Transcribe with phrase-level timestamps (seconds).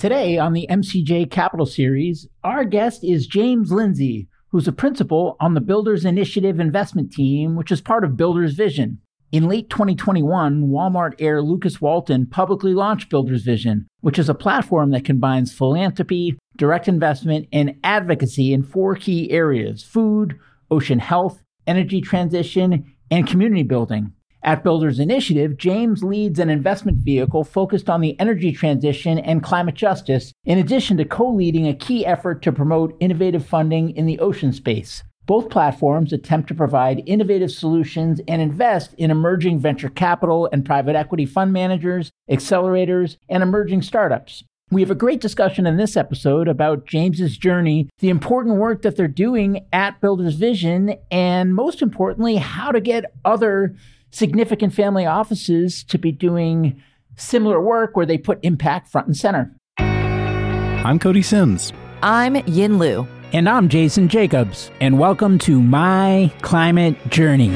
[0.00, 5.52] Today on the MCJ Capital Series, our guest is James Lindsay, who's a principal on
[5.52, 8.96] the Builders Initiative investment team, which is part of Builders Vision.
[9.30, 14.90] In late 2021, Walmart heir Lukas Walton publicly launched Builders Vision, which is a platform
[14.92, 20.34] that combines philanthropy, direct investment, and advocacy in four key areas food,
[20.70, 24.14] ocean health, energy transition, and community building.
[24.42, 29.74] At Builders Initiative, James leads an investment vehicle focused on the energy transition and climate
[29.74, 34.18] justice, in addition to co leading a key effort to promote innovative funding in the
[34.18, 35.02] ocean space.
[35.26, 40.96] Both platforms attempt to provide innovative solutions and invest in emerging venture capital and private
[40.96, 44.42] equity fund managers, accelerators, and emerging startups.
[44.72, 48.96] We have a great discussion in this episode about James's journey, the important work that
[48.96, 53.76] they're doing at Builders Vision, and most importantly, how to get other
[54.10, 56.80] significant family offices to be doing
[57.16, 59.54] similar work where they put impact front and center.
[59.78, 61.72] I'm Cody Sims.
[62.02, 63.06] I'm Yin Lu.
[63.32, 64.70] And I'm Jason Jacobs.
[64.80, 67.50] And welcome to My Climate Journey.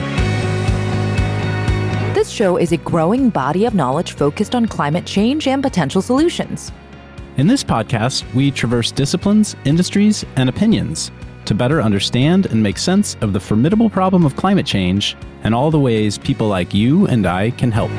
[2.15, 6.71] This show is a growing body of knowledge focused on climate change and potential solutions.
[7.37, 11.11] In this podcast, we traverse disciplines, industries, and opinions
[11.47, 15.71] to better understand and make sense of the formidable problem of climate change and all
[15.71, 17.91] the ways people like you and I can help.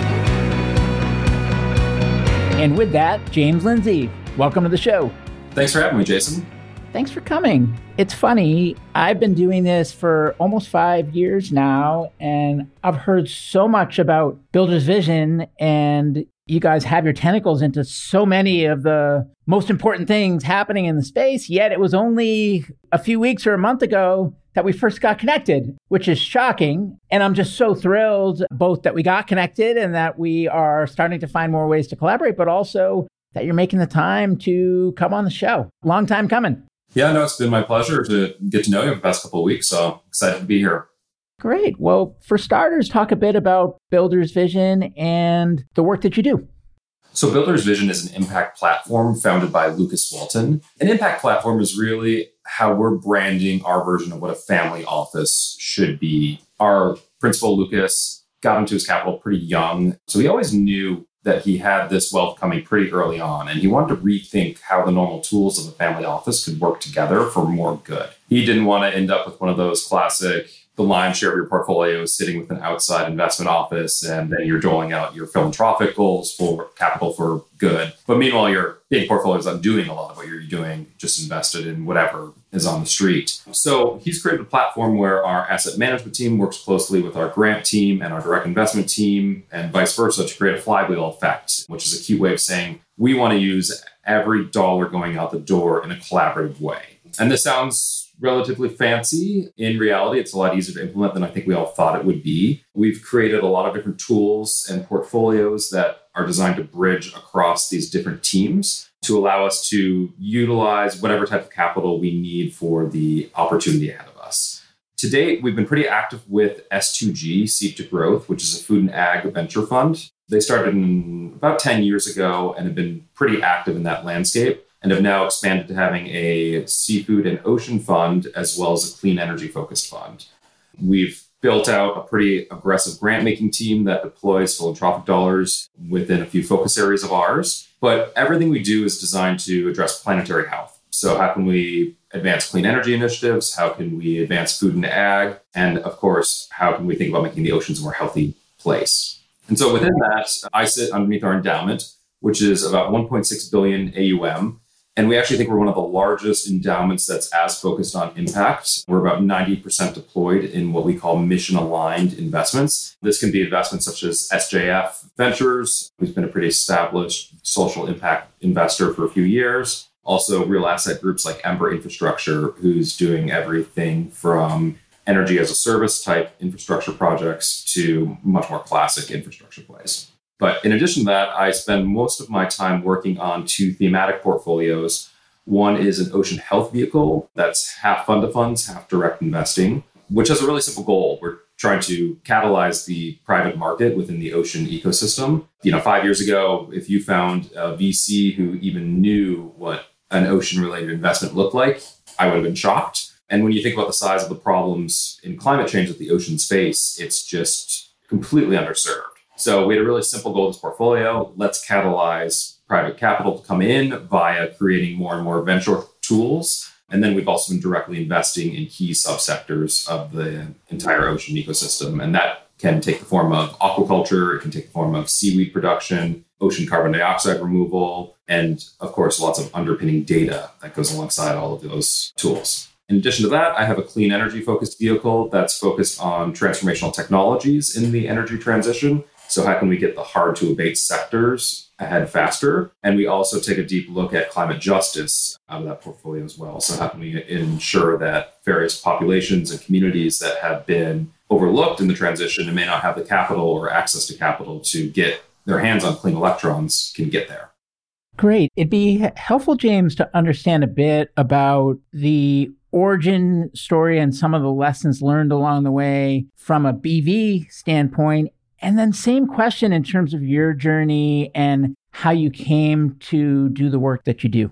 [2.59, 5.11] And with that, James Lindsay, welcome to the show.
[5.51, 6.45] Thanks for having me, Jason.
[6.93, 7.77] Thanks for coming.
[7.97, 13.67] It's funny, I've been doing this for almost five years now, and I've heard so
[13.67, 19.27] much about Builders Vision and you guys have your tentacles into so many of the
[19.47, 23.53] most important things happening in the space, yet it was only a few weeks or
[23.53, 26.97] a month ago that we first got connected, which is shocking.
[27.11, 31.19] And I'm just so thrilled both that we got connected and that we are starting
[31.19, 35.13] to find more ways to collaborate, but also that you're making the time to come
[35.13, 35.69] on the show.
[35.83, 36.63] Long time coming.
[36.93, 39.45] Yeah, no, it's been my pleasure to get to know you the past couple of
[39.45, 39.67] weeks.
[39.67, 40.87] So excited to be here.
[41.39, 41.79] Great.
[41.79, 46.47] Well, for starters, talk a bit about Builders Vision and the work that you do.
[47.11, 50.61] So, Builders Vision is an impact platform founded by Lukas Walton.
[50.81, 55.55] An impact platform is really how we're branding our version of what a family office
[55.59, 56.41] should be.
[56.59, 59.97] Our principal, Lukas, got into his capital pretty young.
[60.07, 63.67] So, he always knew that he had this wealth coming pretty early on, and he
[63.67, 67.45] wanted to rethink how the normal tools of a family office could work together for
[67.47, 68.09] more good.
[68.27, 71.35] He didn't want to end up with one of those classic the lion's share of
[71.35, 75.25] your portfolio is sitting with an outside investment office, and then you're doling out your
[75.25, 77.93] philanthropic goals for capital for good.
[78.05, 81.21] But meanwhile, your big portfolio is not doing a lot of what you're doing, just
[81.21, 83.41] invested in whatever is on the street.
[83.51, 87.65] So he's created a platform where our asset management team works closely with our grant
[87.65, 91.85] team and our direct investment team, and vice versa, to create a flywheel effect, which
[91.85, 95.39] is a cute way of saying we want to use every dollar going out the
[95.39, 96.83] door in a collaborative way.
[97.17, 99.51] And this sounds relatively fancy.
[99.57, 102.05] In reality, it's a lot easier to implement than I think we all thought it
[102.05, 102.63] would be.
[102.73, 107.69] We've created a lot of different tools and portfolios that are designed to bridge across
[107.69, 112.87] these different teams to allow us to utilize whatever type of capital we need for
[112.87, 114.63] the opportunity ahead of us.
[114.97, 118.79] To date, we've been pretty active with S2G, Seed to Growth, which is a food
[118.79, 120.09] and ag venture fund.
[120.29, 120.73] They started
[121.35, 125.25] about 10 years ago and have been pretty active in that landscape and have now
[125.25, 129.89] expanded to having a seafood and ocean fund as well as a clean energy focused
[129.89, 130.27] fund.
[130.79, 136.25] We've built out a pretty aggressive grant making team that deploys philanthropic dollars within a
[136.27, 137.67] few focus areas of ours.
[137.81, 140.79] But everything we do is designed to address planetary health.
[140.91, 143.55] So, how can we advance clean energy initiatives?
[143.55, 145.39] How can we advance food and ag?
[145.55, 149.19] And of course, how can we think about making the oceans a more healthy place?
[149.47, 154.61] And so, within that, I sit underneath our endowment, which is about 1.6 billion AUM.
[154.97, 158.85] And we actually think we're one of the largest endowments that's as focused on impact.
[158.87, 162.95] We're about 90% deployed in what we call mission aligned investments.
[163.01, 168.31] This can be investments such as SJF Ventures, who's been a pretty established social impact
[168.41, 169.89] investor for a few years.
[170.05, 176.03] Also, real asset groups like Ember Infrastructure, who's doing everything from energy as a service
[176.03, 180.11] type infrastructure projects to much more classic infrastructure plays.
[180.37, 184.21] But in addition to that, I spend most of my time working on two thematic
[184.21, 185.09] portfolios.
[185.45, 190.27] One is an ocean health vehicle that's half fund to funds, half direct investing, which
[190.27, 191.19] has a really simple goal.
[191.21, 195.45] We're trying to catalyze the private market within the ocean ecosystem.
[195.63, 200.27] You know, five years ago, if you found a VC who even knew what an
[200.27, 201.81] ocean related investment looked like,
[202.19, 203.11] I would have been shocked.
[203.29, 206.11] And when you think about the size of the problems in climate change that the
[206.11, 209.14] ocean face, it's just completely underserved.
[209.37, 211.33] So we had a really simple goal in this portfolio.
[211.35, 216.71] Let's catalyze private capital to come in via creating more and more venture tools.
[216.89, 222.01] And then we've also been directly investing in key subsectors of the entire ocean ecosystem.
[222.01, 225.51] And that can take the form of aquaculture, it can take the form of seaweed
[225.51, 231.35] production, ocean carbon dioxide removal, and of course, lots of underpinning data that goes alongside
[231.35, 232.69] all of those tools.
[232.87, 236.93] In addition to that, I have a clean energy focused vehicle that's focused on transformational
[236.93, 239.03] technologies in the energy transition.
[239.27, 242.71] So, how can we get the hard to abate sectors ahead faster?
[242.83, 246.37] And we also take a deep look at climate justice out of that portfolio as
[246.37, 246.59] well.
[246.61, 251.87] So, how can we ensure that various populations and communities that have been overlooked in
[251.87, 255.59] the transition and may not have the capital or access to capital to get their
[255.59, 257.51] hands on clean electrons can get there?
[258.17, 258.51] Great.
[258.55, 264.41] It'd be helpful, James, to understand a bit about the origin story and some of
[264.41, 268.29] the lessons learned along the way from a BV standpoint.
[268.65, 273.69] And then, same question in terms of your journey and how you came to do
[273.69, 274.51] the work that you do.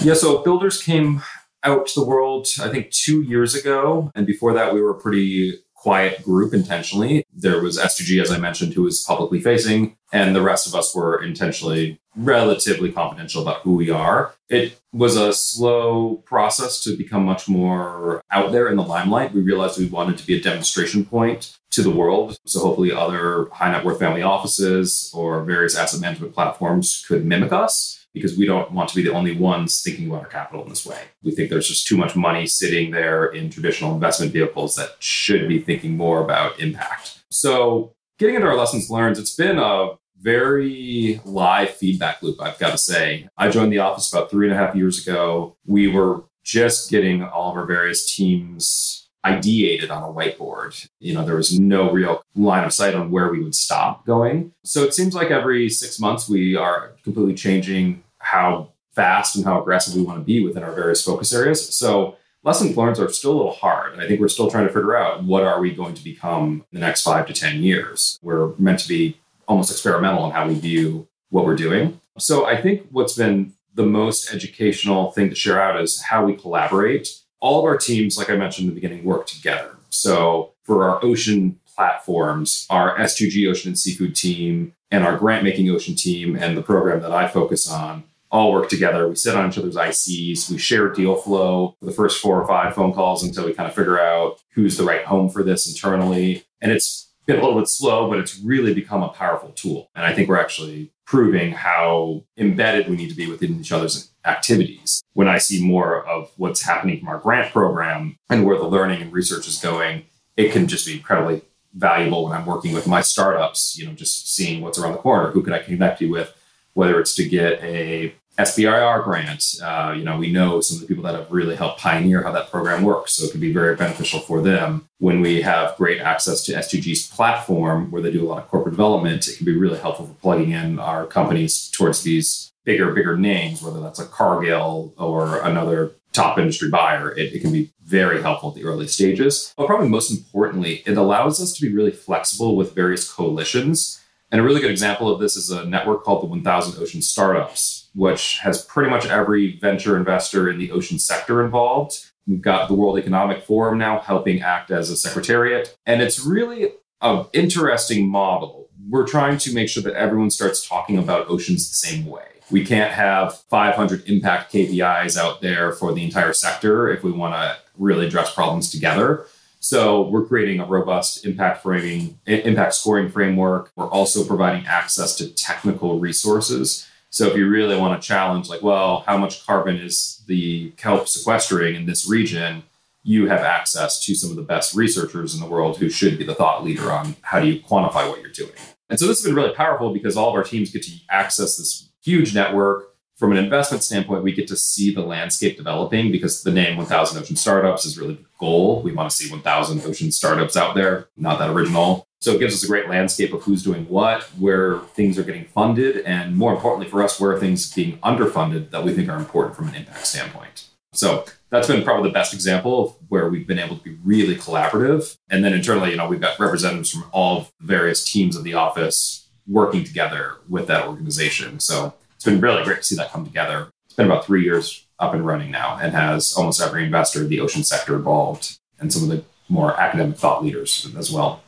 [0.00, 1.22] Yeah, so Builders came
[1.62, 4.10] out to the world, I think, two years ago.
[4.14, 5.52] And before that, we were a pretty
[5.86, 7.24] quiet group intentionally.
[7.32, 10.92] There was S2G, as I mentioned, who was publicly facing, and the rest of us
[10.92, 14.34] were intentionally relatively confidential about who we are.
[14.48, 19.32] It was a slow process to become much more out there in the limelight.
[19.32, 22.36] We realized we wanted to be a demonstration point to the world.
[22.46, 27.52] So hopefully other high net worth family offices or various asset management platforms could mimic
[27.52, 30.70] us because we don't want to be the only ones thinking about our capital in
[30.70, 30.98] this way.
[31.22, 35.46] We think there's just too much money sitting there in traditional investment vehicles that should
[35.46, 37.22] be thinking more about impact.
[37.30, 42.70] So getting into our lessons learned, it's been a very live feedback loop, I've got
[42.70, 43.28] to say.
[43.36, 45.58] I joined the office about three and a half years ago.
[45.66, 50.88] We were just getting all of our various teams ideated on a whiteboard.
[51.00, 54.52] You know, there was no real line of sight on where we would stop going.
[54.64, 59.60] So it seems like every six months we are completely changing how fast and how
[59.60, 61.76] aggressive we want to be within our various focus areas.
[61.76, 64.00] So lessons learned are still a little hard.
[64.00, 66.80] I think we're still trying to figure out what are we going to become in
[66.80, 68.18] the next five to 10 years.
[68.22, 72.00] We're meant to be almost experimental in how we view what we're doing.
[72.18, 76.34] So I think what's been the most educational thing to share out is how we
[76.34, 77.08] collaborate.
[77.40, 79.76] All of our teams, like I mentioned in the beginning, work together.
[79.90, 85.68] So for our ocean platforms, our S2G Ocean and Seafood team and our grant making
[85.68, 89.08] ocean team and the program that I focus on all work together.
[89.08, 90.50] We sit on each other's ICs.
[90.50, 93.68] We share deal flow for the first four or five phone calls until we kind
[93.68, 96.44] of figure out who's the right home for this internally.
[96.60, 99.90] And it's been a little bit slow, but it's really become a powerful tool.
[99.94, 104.10] And I think we're actually proving how embedded we need to be within each other's
[104.24, 105.02] activities.
[105.12, 109.02] When I see more of what's happening from our grant program and where the learning
[109.02, 110.04] and research is going,
[110.36, 111.42] it can just be incredibly
[111.74, 115.30] valuable when I'm working with my startups, you know, just seeing what's around the corner.
[115.30, 116.34] Who could I connect you with?
[116.76, 119.42] Whether it's to get a SBIR grant.
[119.62, 122.32] Uh, you know, we know some of the people that have really helped pioneer how
[122.32, 123.14] that program works.
[123.14, 124.88] So it can be very beneficial for them.
[124.98, 128.74] When we have great access to S2G's platform where they do a lot of corporate
[128.74, 133.16] development, it can be really helpful for plugging in our companies towards these bigger, bigger
[133.16, 137.12] names, whether that's a Cargill or another top industry buyer.
[137.12, 139.54] It, it can be very helpful at the early stages.
[139.56, 144.02] But probably most importantly, it allows us to be really flexible with various coalitions.
[144.30, 147.86] And a really good example of this is a network called the 1000 Ocean Startups
[147.96, 152.10] which has pretty much every venture investor in the ocean sector involved.
[152.26, 155.74] We've got the World Economic Forum now helping act as a secretariat.
[155.86, 158.68] And it's really an interesting model.
[158.86, 162.26] We're trying to make sure that everyone starts talking about oceans the same way.
[162.50, 167.34] We can't have 500 impact KPIs out there for the entire sector if we want
[167.34, 169.26] to really address problems together.
[169.66, 173.72] So we're creating a robust impact framing, impact scoring framework.
[173.74, 178.60] We're also providing access to technical resources so if you really want to challenge, like,
[178.60, 182.62] well, how much carbon is the kelp sequestering in this region?
[183.04, 186.24] You have access to some of the best researchers in the world who should be
[186.24, 188.52] the thought leader on how do you quantify what you're doing.
[188.90, 191.56] And so this has been really powerful because all of our teams get to access
[191.56, 192.94] this huge network.
[193.16, 197.18] From an investment standpoint, we get to see the landscape developing because the name 1000
[197.18, 198.82] Ocean Startups is really the goal.
[198.82, 202.06] We want to see 1000 ocean startups out there, not that original.
[202.20, 205.46] So it gives us a great landscape of who's doing what, where things are getting
[205.46, 209.56] funded, and more importantly for us, where things being underfunded that we think are important
[209.56, 210.66] from an impact standpoint.
[210.92, 214.36] So that's been probably the best example of where we've been able to be really
[214.36, 215.16] collaborative.
[215.30, 219.28] And then internally, you know, we've got representatives from all various teams of the office
[219.46, 221.60] working together with that organization.
[221.60, 221.94] So
[222.26, 223.68] been really great to see that come together.
[223.86, 227.28] It's been about three years up and running now and has almost every investor in
[227.28, 231.42] the ocean sector involved and some of the more academic thought leaders as well.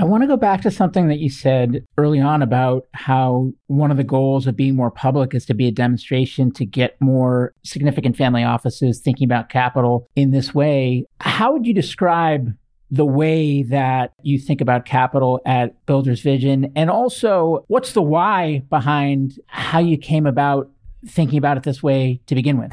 [0.00, 3.92] I want to go back to something that you said early on about how one
[3.92, 7.54] of the goals of being more public is to be a demonstration to get more
[7.62, 11.06] significant family offices thinking about capital in this way.
[11.20, 12.52] How would you describe
[12.94, 16.72] the way that you think about capital at Builders Vision?
[16.76, 20.70] And also, what's the why behind how you came about
[21.06, 22.72] thinking about it this way to begin with?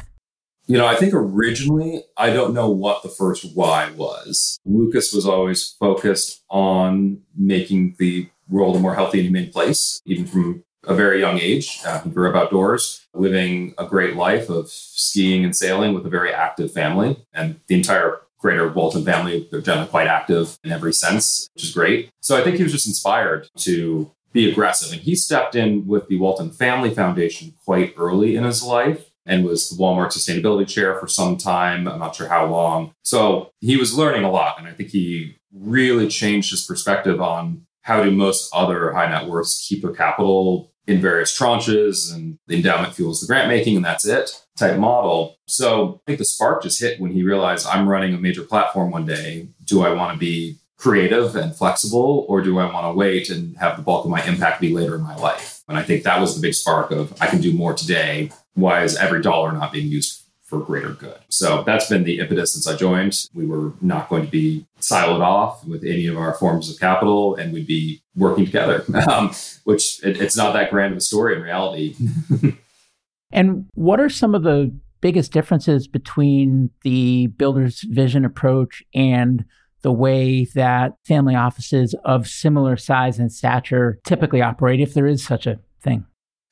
[0.66, 4.60] You know, I think originally, I don't know what the first why was.
[4.64, 10.24] Lukas was always focused on making the world a more healthy and humane place, even
[10.24, 11.80] from a very young age.
[11.84, 16.10] Uh, he grew up outdoors, living a great life of skiing and sailing with a
[16.10, 17.16] very active family.
[17.32, 21.72] And the entire greater Walton family, they're generally quite active in every sense, which is
[21.72, 22.10] great.
[22.20, 24.92] So I think he was just inspired to be aggressive.
[24.92, 29.44] And he stepped in with the Walton Family Foundation quite early in his life and
[29.44, 31.86] was the Walmart sustainability chair for some time.
[31.86, 32.92] I'm not sure how long.
[33.02, 34.58] So he was learning a lot.
[34.58, 39.28] And I think he really changed his perspective on how do most other high net
[39.28, 43.84] worths keep their capital in various tranches and the endowment fuels the grant making and
[43.84, 45.38] that's it type model.
[45.46, 48.90] So I think the spark just hit when he realized I'm running a major platform
[48.90, 49.48] one day.
[49.64, 53.56] Do I want to be creative and flexible or do I want to wait and
[53.58, 55.62] have the bulk of my impact be later in my life?
[55.68, 58.30] And I think that was the big spark of I can do more today.
[58.54, 60.21] Why is every dollar not being used
[60.52, 61.18] for greater good.
[61.30, 63.26] So that's been the impetus since I joined.
[63.32, 67.36] We were not going to be siloed off with any of our forms of capital
[67.36, 69.32] and we'd be working together, um,
[69.64, 71.96] which it, it's not that grand of a story in reality.
[73.32, 79.46] and what are some of the biggest differences between the Builders Vision approach and
[79.80, 85.24] the way that family offices of similar size and stature typically operate, if there is
[85.24, 86.04] such a thing?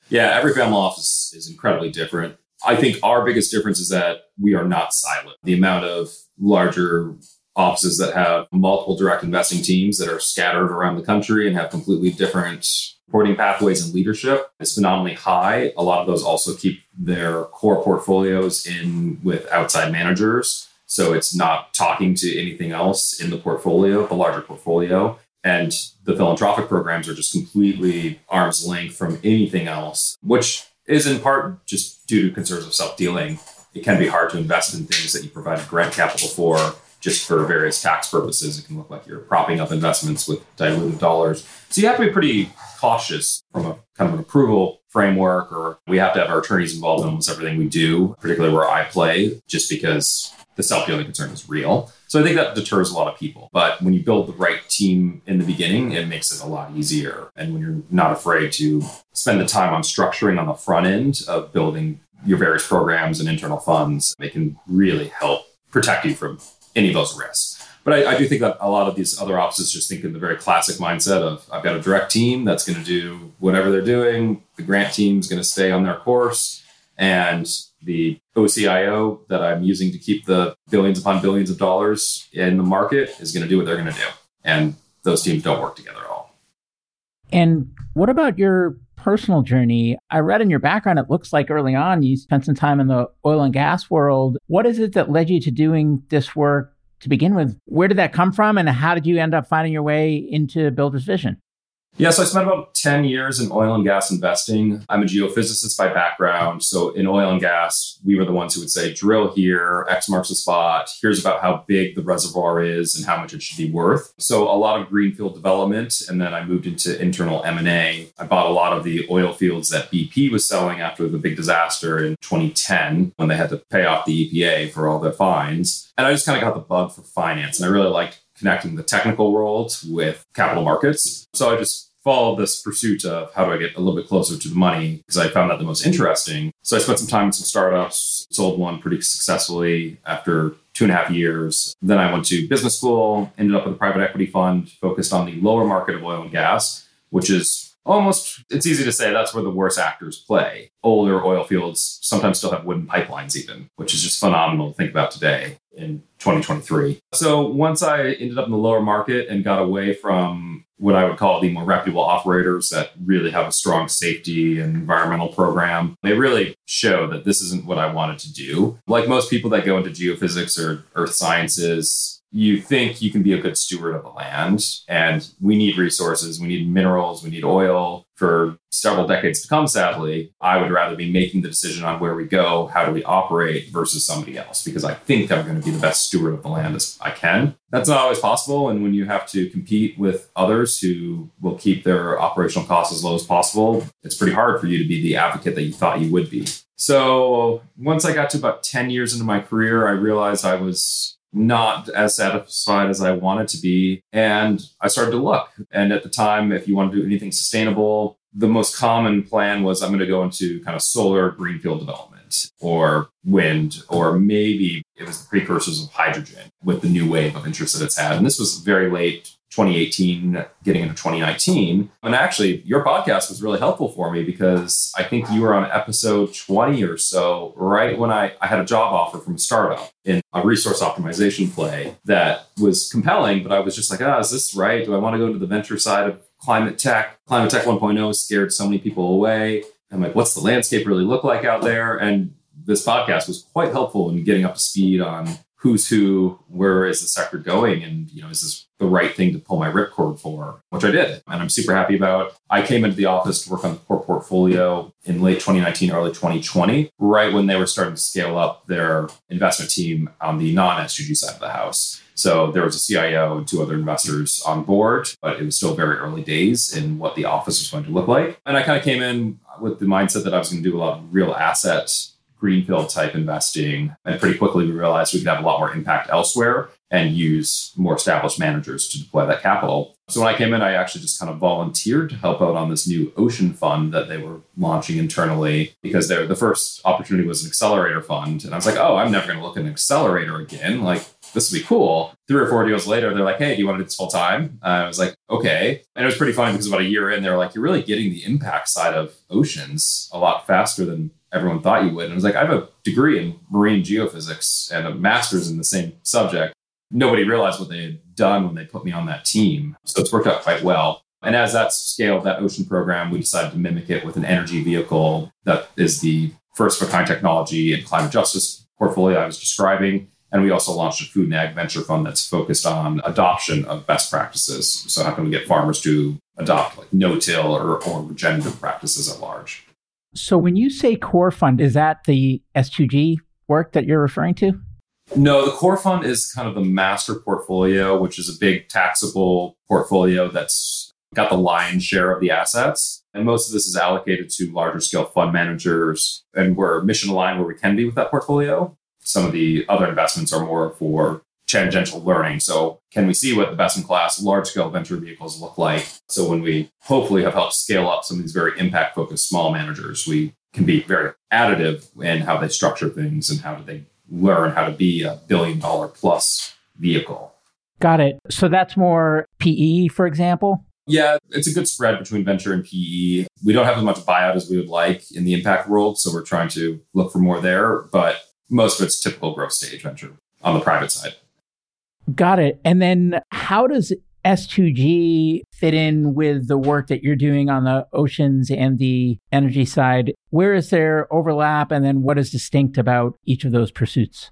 [0.08, 2.36] Yeah, every family office is incredibly different.
[2.64, 5.36] I think our biggest difference is that we are not silent.
[5.42, 7.14] The amount of larger
[7.56, 11.70] offices that have multiple direct investing teams that are scattered around the country and have
[11.70, 12.66] completely different
[13.06, 15.72] reporting pathways and leadership is phenomenally high.
[15.76, 20.68] A lot of those also keep their core portfolios in with outside managers.
[20.86, 25.18] So it's not talking to anything else in the portfolio, the larger portfolio.
[25.42, 25.72] And
[26.04, 31.64] the philanthropic programs are just completely arm's length from anything else, which is in part
[31.66, 33.38] just due to concerns of self dealing.
[33.72, 37.26] It can be hard to invest in things that you provide grant capital for just
[37.26, 38.58] for various tax purposes.
[38.58, 41.46] It can look like you're propping up investments with diluted dollars.
[41.70, 45.78] So you have to be pretty cautious from a kind of an approval framework, or
[45.86, 48.84] we have to have our attorneys involved in almost everything we do, particularly where I
[48.84, 51.90] play, just because the self dealing concern is real.
[52.08, 53.48] So I think that deters a lot of people.
[53.52, 56.72] But when you build the right team in the beginning, it makes it a lot
[56.74, 57.30] easier.
[57.36, 61.20] And when you're not afraid to spend the time on structuring on the front end
[61.28, 66.38] of building your various programs and internal funds, they can really help protect you from
[66.76, 67.66] any of those risks.
[67.82, 70.12] But I, I, do think that a lot of these other offices just think in
[70.12, 73.70] the very classic mindset of I've got a direct team that's going to do whatever
[73.70, 74.42] they're doing.
[74.56, 76.62] The grant team is going to stay on their course.
[76.98, 77.48] And
[77.82, 82.62] the OCIO that I'm using to keep the billions upon billions of dollars in the
[82.62, 84.06] market is going to do what they're going to do.
[84.44, 86.36] And those teams don't work together at all.
[87.32, 89.98] And what about your personal journey?
[90.10, 92.86] I read in your background, it looks like early on you spent some time in
[92.86, 94.38] the oil and gas world.
[94.46, 97.58] What is it that led you to doing this work to begin with?
[97.64, 98.58] Where did that come from?
[98.58, 101.38] And how did you end up finding your way into Builders Vision?
[101.96, 104.82] Yeah, so I spent about 10 years in oil and gas investing.
[104.88, 106.62] I'm a geophysicist by background.
[106.62, 110.08] So in oil and gas, we were the ones who would say, drill here, X
[110.08, 110.88] marks the spot.
[111.02, 114.14] Here's about how big the reservoir is and how much it should be worth.
[114.18, 116.00] So a lot of greenfield development.
[116.08, 118.08] And then I moved into internal M&A.
[118.18, 121.36] I bought a lot of the oil fields that BP was selling after the big
[121.36, 125.92] disaster in 2010 when they had to pay off the EPA for all their fines.
[125.98, 127.60] And I just kind of got the bug for finance.
[127.60, 131.28] And I really liked connecting the technical world with capital markets.
[131.34, 134.38] So I just followed this pursuit of how do I get a little bit closer
[134.38, 136.50] to the money because I found that the most interesting.
[136.62, 140.92] So I spent some time in some startups, sold one pretty successfully after two and
[140.92, 141.76] a half years.
[141.82, 145.26] Then I went to business school, ended up with a private equity fund focused on
[145.26, 149.34] the lower market of oil and gas, which is almost it's easy to say that's
[149.34, 150.70] where the worst actors play.
[150.82, 154.90] Older oil fields sometimes still have wooden pipelines, even, which is just phenomenal to think
[154.90, 157.00] about today in 2023.
[157.12, 161.04] So once I ended up in the lower market and got away from what I
[161.04, 165.94] would call the more reputable operators that really have a strong safety and environmental program,
[166.02, 168.78] they really show that this isn't what I wanted to do.
[168.86, 173.32] Like most people that go into geophysics or earth sciences, you think you can be
[173.32, 177.44] a good steward of the land and we need resources we need minerals we need
[177.44, 180.30] oil for several decades to come sadly.
[180.42, 183.70] I would rather be making the decision on where we go how do we operate
[183.70, 186.48] versus somebody else because i think i'm going to be the best steward of the
[186.48, 187.56] land as i can.
[187.70, 191.82] That's not always possible and when you have to compete with others who will keep
[191.84, 195.16] their operational costs as low as possible it's pretty hard for you to be the
[195.16, 196.46] advocate that you thought you would be.
[196.76, 201.16] So once i got to about 10 years into my career i realized i was
[201.32, 204.02] not as satisfied as I wanted to be.
[204.12, 205.50] And I started to look.
[205.70, 209.62] And at the time, if you want to do anything sustainable, the most common plan
[209.62, 214.82] was I'm going to go into kind of solar greenfield development or wind, or maybe
[214.96, 218.16] it was the precursors of hydrogen with the new wave of interest that it's had.
[218.16, 223.58] And this was very late 2018 getting into 2019 and actually your podcast was really
[223.58, 228.10] helpful for me because i think you were on episode 20 or so right when
[228.10, 232.46] i, I had a job offer from a startup in a resource optimization play that
[232.60, 234.84] was compelling but i was just like ah is this right?
[234.84, 237.18] Do i want to go into the venture side of climate tech?
[237.26, 239.64] Climate tech 1.0 scared so many people away.
[239.90, 241.96] I'm like what's the landscape really look like out there?
[241.96, 245.28] And this podcast was quite helpful in getting up to speed on
[245.60, 249.32] who's who, where is the sector going, and you know, is this the right thing
[249.32, 250.62] to pull my ripcord for?
[250.70, 252.34] Which I did, and I'm super happy about.
[252.48, 256.10] I came into the office to work on the core portfolio in late 2019, early
[256.10, 261.16] 2020, right when they were starting to scale up their investment team on the non-S2G
[261.16, 262.00] side of the house.
[262.14, 265.74] So there was a CIO and two other investors on board, but it was still
[265.74, 268.40] very early days in what the office was going to look like.
[268.44, 270.76] And I kind of came in with the mindset that I was going to do
[270.76, 271.90] a lot of real asset
[272.40, 273.94] greenfield type investing.
[274.04, 277.72] And pretty quickly, we realized we could have a lot more impact elsewhere and use
[277.76, 279.96] more established managers to deploy that capital.
[280.08, 282.68] So when I came in, I actually just kind of volunteered to help out on
[282.68, 287.48] this new ocean fund that they were launching internally because the first opportunity was an
[287.48, 288.44] accelerator fund.
[288.44, 290.82] And I was like, oh, I'm never going to look at an accelerator again.
[290.82, 292.12] Like, this would be cool.
[292.26, 294.08] Three or four deals later, they're like, hey, do you want to do this full
[294.08, 294.58] time?
[294.60, 295.82] Uh, I was like, okay.
[295.94, 297.82] And it was pretty funny because about a year in, they were like, you're really
[297.82, 302.04] getting the impact side of oceans a lot faster than everyone thought you would.
[302.04, 305.58] And I was like, I have a degree in marine geophysics and a master's in
[305.58, 306.54] the same subject.
[306.90, 309.76] Nobody realized what they had done when they put me on that team.
[309.84, 311.02] So it's worked out quite well.
[311.22, 314.62] And as that scaled, that ocean program, we decided to mimic it with an energy
[314.62, 319.38] vehicle that is the first of a kind technology and climate justice portfolio I was
[319.38, 320.08] describing.
[320.32, 323.86] And we also launched a food and ag venture fund that's focused on adoption of
[323.86, 324.72] best practices.
[324.88, 329.20] So how can we get farmers to adopt like no-till or, or regenerative practices at
[329.20, 329.66] large?
[330.14, 333.16] So when you say core fund, is that the S2G
[333.48, 334.60] work that you're referring to?
[335.16, 339.56] No, the core fund is kind of the master portfolio, which is a big taxable
[339.68, 343.02] portfolio that's got the lion's share of the assets.
[343.12, 346.24] And most of this is allocated to larger scale fund managers.
[346.34, 348.76] And we're mission aligned where we can be with that portfolio.
[349.00, 352.40] Some of the other investments are more for tangential learning.
[352.40, 355.86] So, can we see what the best in class large scale venture vehicles look like?
[356.08, 359.52] So, when we hopefully have helped scale up some of these very impact focused small
[359.52, 363.84] managers, we can be very additive in how they structure things and how do they
[364.10, 367.34] learn how to be a billion dollar plus vehicle.
[367.80, 368.18] Got it.
[368.28, 370.64] So, that's more PE, for example?
[370.86, 373.26] Yeah, it's a good spread between venture and PE.
[373.44, 375.98] We don't have as much buyout as we would like in the impact world.
[375.98, 377.82] So, we're trying to look for more there.
[377.92, 378.16] But
[378.50, 381.14] most of it's typical growth stage venture on the private side.
[382.14, 382.60] Got it.
[382.64, 383.92] And then how does
[384.24, 389.64] S2G fit in with the work that you're doing on the oceans and the energy
[389.64, 390.12] side?
[390.30, 391.70] Where is there overlap?
[391.72, 394.30] And then what is distinct about each of those pursuits?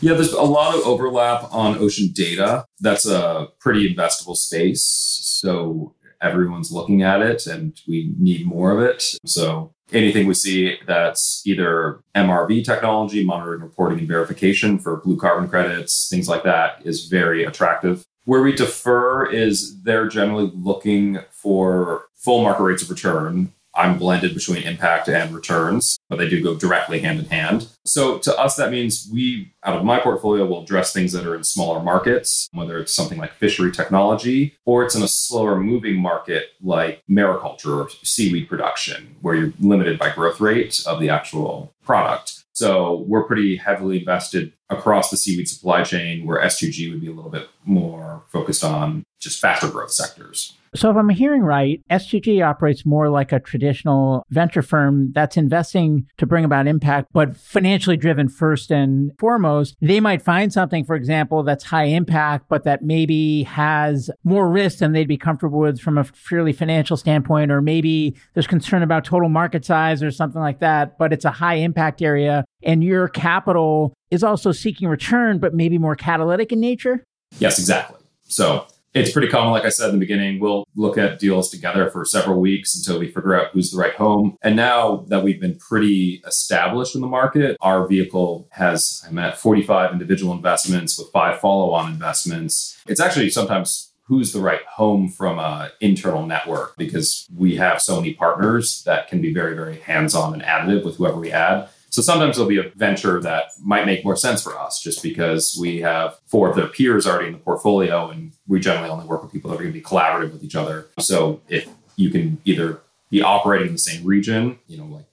[0.00, 2.64] Yeah, there's a lot of overlap on ocean data.
[2.80, 4.82] That's a pretty investable space.
[5.22, 9.02] So everyone's looking at it and we need more of it.
[9.24, 15.48] So anything we see that's either MRV technology, monitoring, reporting, and verification for blue carbon
[15.48, 18.04] credits, things like that is very attractive.
[18.24, 24.34] Where we defer is they're generally looking for full market rates of return I'm blended
[24.34, 27.68] between impact and returns, but they do go directly hand in hand.
[27.86, 31.36] So to us, that means we, out of my portfolio, will address things that are
[31.36, 35.96] in smaller markets, whether it's something like fishery technology or it's in a slower moving
[35.96, 41.72] market like mariculture or seaweed production, where you're limited by growth rate of the actual
[41.84, 42.42] product.
[42.52, 47.12] So we're pretty heavily invested across the seaweed supply chain, where S2G would be a
[47.12, 50.54] little bit more focused on just faster growth sectors.
[50.78, 56.06] So, if I'm hearing right, S2G operates more like a traditional venture firm that's investing
[56.18, 59.74] to bring about impact, but financially driven first and foremost.
[59.80, 64.78] They might find something, for example, that's high impact, but that maybe has more risk
[64.78, 69.04] than they'd be comfortable with from a purely financial standpoint, or maybe there's concern about
[69.04, 72.44] total market size or something like that, but it's a high impact area.
[72.62, 77.02] And your capital is also seeking return, but maybe more catalytic in nature?
[77.40, 77.98] Yes, exactly.
[78.28, 81.90] So it's pretty common, like I said in the beginning, we'll look at deals together
[81.90, 84.36] for several weeks until we figure out who's the right home.
[84.42, 89.38] And now that we've been pretty established in the market, our vehicle has, I'm at
[89.38, 92.80] 45 individual investments with five follow on investments.
[92.86, 97.96] It's actually sometimes who's the right home from an internal network because we have so
[97.96, 101.68] many partners that can be very, very hands on and additive with whoever we add.
[101.90, 105.56] So sometimes there'll be a venture that might make more sense for us just because
[105.60, 109.22] we have four of their peers already in the portfolio and we generally only work
[109.22, 110.88] with people that are going to be collaborative with each other.
[110.98, 115.06] So if you can either be operating in the same region, you know, like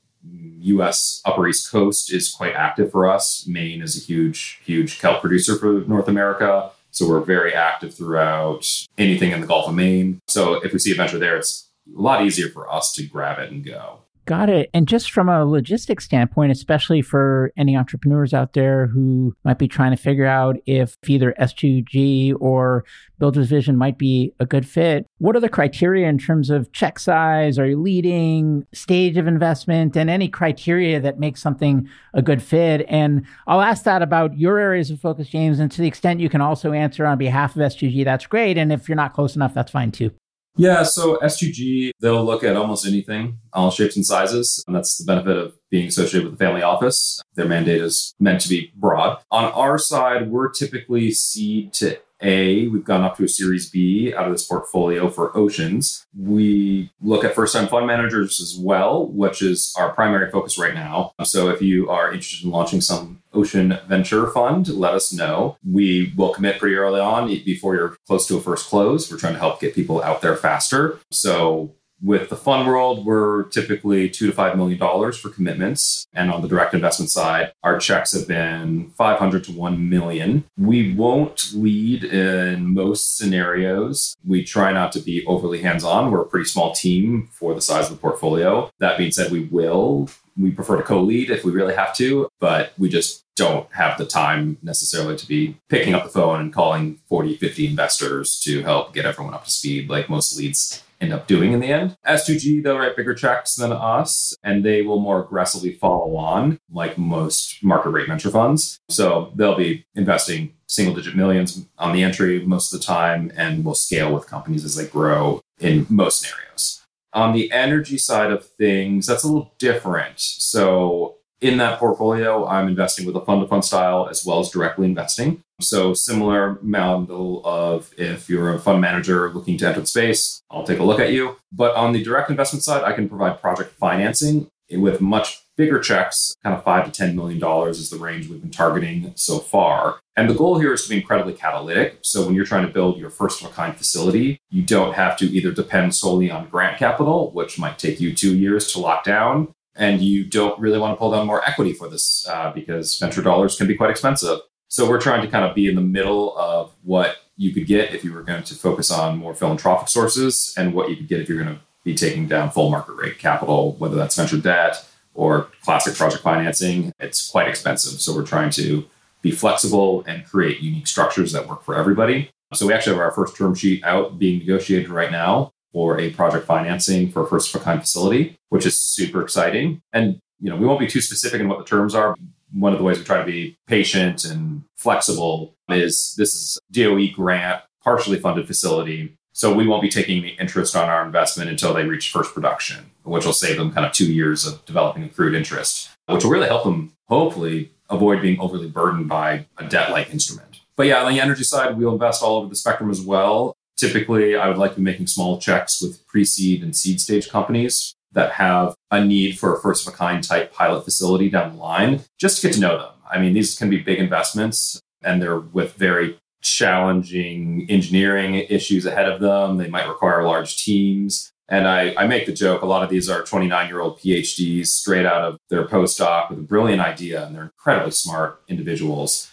[0.66, 3.46] US Upper East Coast is quite active for us.
[3.48, 6.72] Maine is a huge, huge kelp producer for North America.
[6.92, 8.66] So we're very active throughout
[8.98, 10.22] anything in the Gulf of Maine.
[10.28, 13.38] So if we see a venture there, it's a lot easier for us to grab
[13.40, 14.00] it and go.
[14.26, 14.72] Got it.
[14.74, 19.68] And just from a logistics standpoint, especially for any entrepreneurs out there who might be
[19.68, 22.86] trying to figure out if either S2G or
[23.20, 26.98] Builders Vision might be a good fit, what are the criteria in terms of check
[26.98, 27.60] size?
[27.60, 32.84] Are you leading stage of investment and any criteria that makes something a good fit?
[32.90, 35.60] And I'll ask that about your areas of focus, James.
[35.60, 38.58] And to the extent you can also answer on behalf of S2G, that's great.
[38.58, 40.10] And if you're not close enough, that's fine too.
[40.58, 44.64] Yeah, so S2G, they'll look at almost anything, all shapes and sizes.
[44.68, 47.22] And that's the benefit of being associated with the family office.
[47.36, 49.20] Their mandate is meant to be broad.
[49.32, 54.14] On our side, we're typically seed to a, we've gone up to a Series B
[54.14, 56.06] out of this portfolio for oceans.
[56.18, 60.74] We look at first time fund managers as well, which is our primary focus right
[60.74, 61.14] now.
[61.24, 65.58] So if you are interested in launching some ocean venture fund, let us know.
[65.70, 69.12] We will commit pretty early on before you're close to a first close.
[69.12, 71.00] We're trying to help get people out there faster.
[71.12, 76.08] So with the fund world, we're typically two to five million dollars for commitments.
[76.14, 80.44] And on the direct investment side, our checks have been 500 to 1 million.
[80.58, 84.16] We won't lead in most scenarios.
[84.26, 86.12] We try not to be overly hands on.
[86.12, 88.70] We're a pretty small team for the size of the portfolio.
[88.80, 90.10] That being said, we will.
[90.38, 93.98] We prefer to co lead if we really have to, but we just don't have
[93.98, 98.64] the time necessarily to be picking up the phone and calling 40, 50 investors to
[98.64, 101.98] help get everyone up to speed like most leads end up doing in the end.
[102.08, 106.98] S2G, they'll write bigger checks than us, and they will more aggressively follow on, like
[106.98, 108.80] most market rate venture funds.
[108.90, 113.64] So they'll be investing single digit millions on the entry most of the time and
[113.64, 116.82] will scale with companies as they grow in most scenarios.
[117.14, 120.20] On the energy side of things, that's a little different.
[120.20, 124.50] So in that portfolio, I'm investing with a fund to fund style as well as
[124.50, 125.44] directly investing.
[125.62, 130.66] So similar model of if you're a fund manager looking to enter the space, I'll
[130.66, 131.38] take a look at you.
[131.52, 136.36] But on the direct investment side, I can provide project financing with much bigger checks,
[136.44, 140.00] kind of five to ten million dollars is the range we've been targeting so far.
[140.18, 142.00] And the goal here is to be incredibly catalytic.
[142.02, 145.18] So when you're trying to build your first of a kind facility, you don't have
[145.18, 149.04] to either depend solely on grant capital, which might take you two years to lock
[149.04, 152.98] down, and you don't really want to pull down more equity for this uh, because
[152.98, 154.40] venture dollars can be quite expensive.
[154.76, 157.94] So we're trying to kind of be in the middle of what you could get
[157.94, 161.22] if you were going to focus on more philanthropic sources and what you could get
[161.22, 164.86] if you're going to be taking down full market rate capital, whether that's venture debt
[165.14, 166.92] or classic project financing.
[167.00, 168.02] It's quite expensive.
[168.02, 168.86] So we're trying to
[169.22, 172.30] be flexible and create unique structures that work for everybody.
[172.54, 176.10] So we actually have our first term sheet out being negotiated right now for a
[176.10, 179.82] project financing for a first of a kind facility, which is super exciting.
[179.94, 182.14] And you know, we won't be too specific in what the terms are.
[182.56, 187.08] One of the ways we try to be patient and flexible is this is DOE
[187.14, 189.18] grant, partially funded facility.
[189.34, 192.92] So we won't be taking the interest on our investment until they reach first production,
[193.04, 196.48] which will save them kind of two years of developing accrued interest, which will really
[196.48, 200.62] help them hopefully avoid being overly burdened by a debt-like instrument.
[200.78, 203.56] But yeah, on the energy side, we'll invest all over the spectrum as well.
[203.78, 207.30] Typically, I would like to be making small checks with pre seed and seed stage
[207.30, 211.56] companies that have a need for a first of a kind type pilot facility down
[211.56, 212.92] the line, just to get to know them.
[213.10, 219.10] I mean, these can be big investments and they're with very challenging engineering issues ahead
[219.10, 219.58] of them.
[219.58, 221.32] They might require large teams.
[221.48, 224.68] And I, I make the joke a lot of these are 29 year old PhDs
[224.68, 229.30] straight out of their postdoc with a brilliant idea, and they're incredibly smart individuals,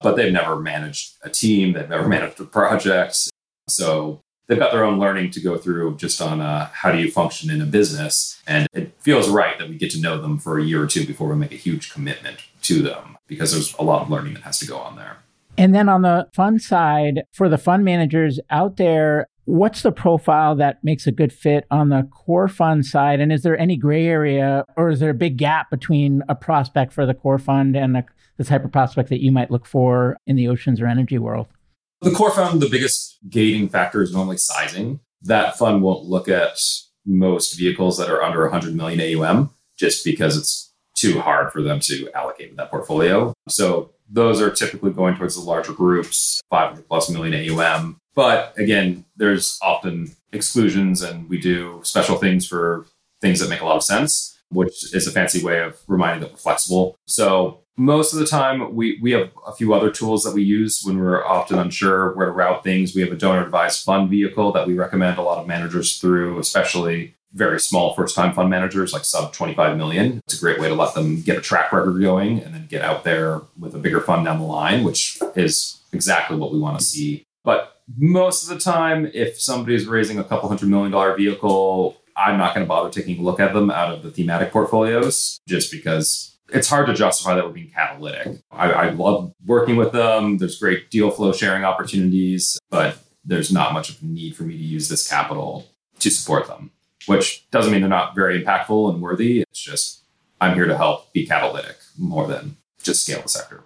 [0.00, 3.28] but they've never managed a team, they've never managed a project.
[3.68, 7.10] So they've got their own learning to go through just on uh, how do you
[7.10, 8.42] function in a business.
[8.46, 11.06] And it feels right that we get to know them for a year or two
[11.06, 14.42] before we make a huge commitment to them because there's a lot of learning that
[14.42, 15.18] has to go on there.
[15.56, 20.56] And then on the fund side, for the fund managers out there, what's the profile
[20.56, 23.20] that makes a good fit on the core fund side?
[23.20, 26.92] And is there any gray area or is there a big gap between a prospect
[26.92, 28.04] for the core fund and the,
[28.36, 31.46] the type of prospect that you might look for in the oceans or energy world?
[32.04, 35.00] The core fund, the biggest gating factor is normally sizing.
[35.22, 36.58] That fund won't look at
[37.06, 41.80] most vehicles that are under 100 million AUM just because it's too hard for them
[41.80, 43.32] to allocate that portfolio.
[43.48, 47.96] So those are typically going towards the larger groups, 500 plus million AUM.
[48.14, 52.86] But again, there's often exclusions and we do special things for
[53.22, 56.32] things that make a lot of sense, which is a fancy way of reminding that
[56.32, 56.98] we're flexible.
[57.06, 60.82] So most of the time we, we have a few other tools that we use
[60.84, 62.94] when we're often unsure where to route things.
[62.94, 66.38] We have a donor advised fund vehicle that we recommend a lot of managers through,
[66.38, 70.18] especially very small first time fund managers like sub 25 million.
[70.24, 72.82] It's a great way to let them get a track record going and then get
[72.82, 76.78] out there with a bigger fund down the line, which is exactly what we want
[76.78, 77.26] to see.
[77.42, 82.38] But most of the time, if somebody's raising a couple hundred million dollar vehicle, I'm
[82.38, 85.72] not going to bother taking a look at them out of the thematic portfolios just
[85.72, 88.38] because it's hard to justify that we're being catalytic.
[88.50, 90.38] I, I love working with them.
[90.38, 94.56] There's great deal flow sharing opportunities, but there's not much of a need for me
[94.56, 95.66] to use this capital
[96.00, 96.70] to support them
[97.06, 99.40] which doesn't mean they're not very impactful and worthy.
[99.40, 100.02] It's just
[100.40, 103.64] I'm here to help be catalytic more than just scale the sector.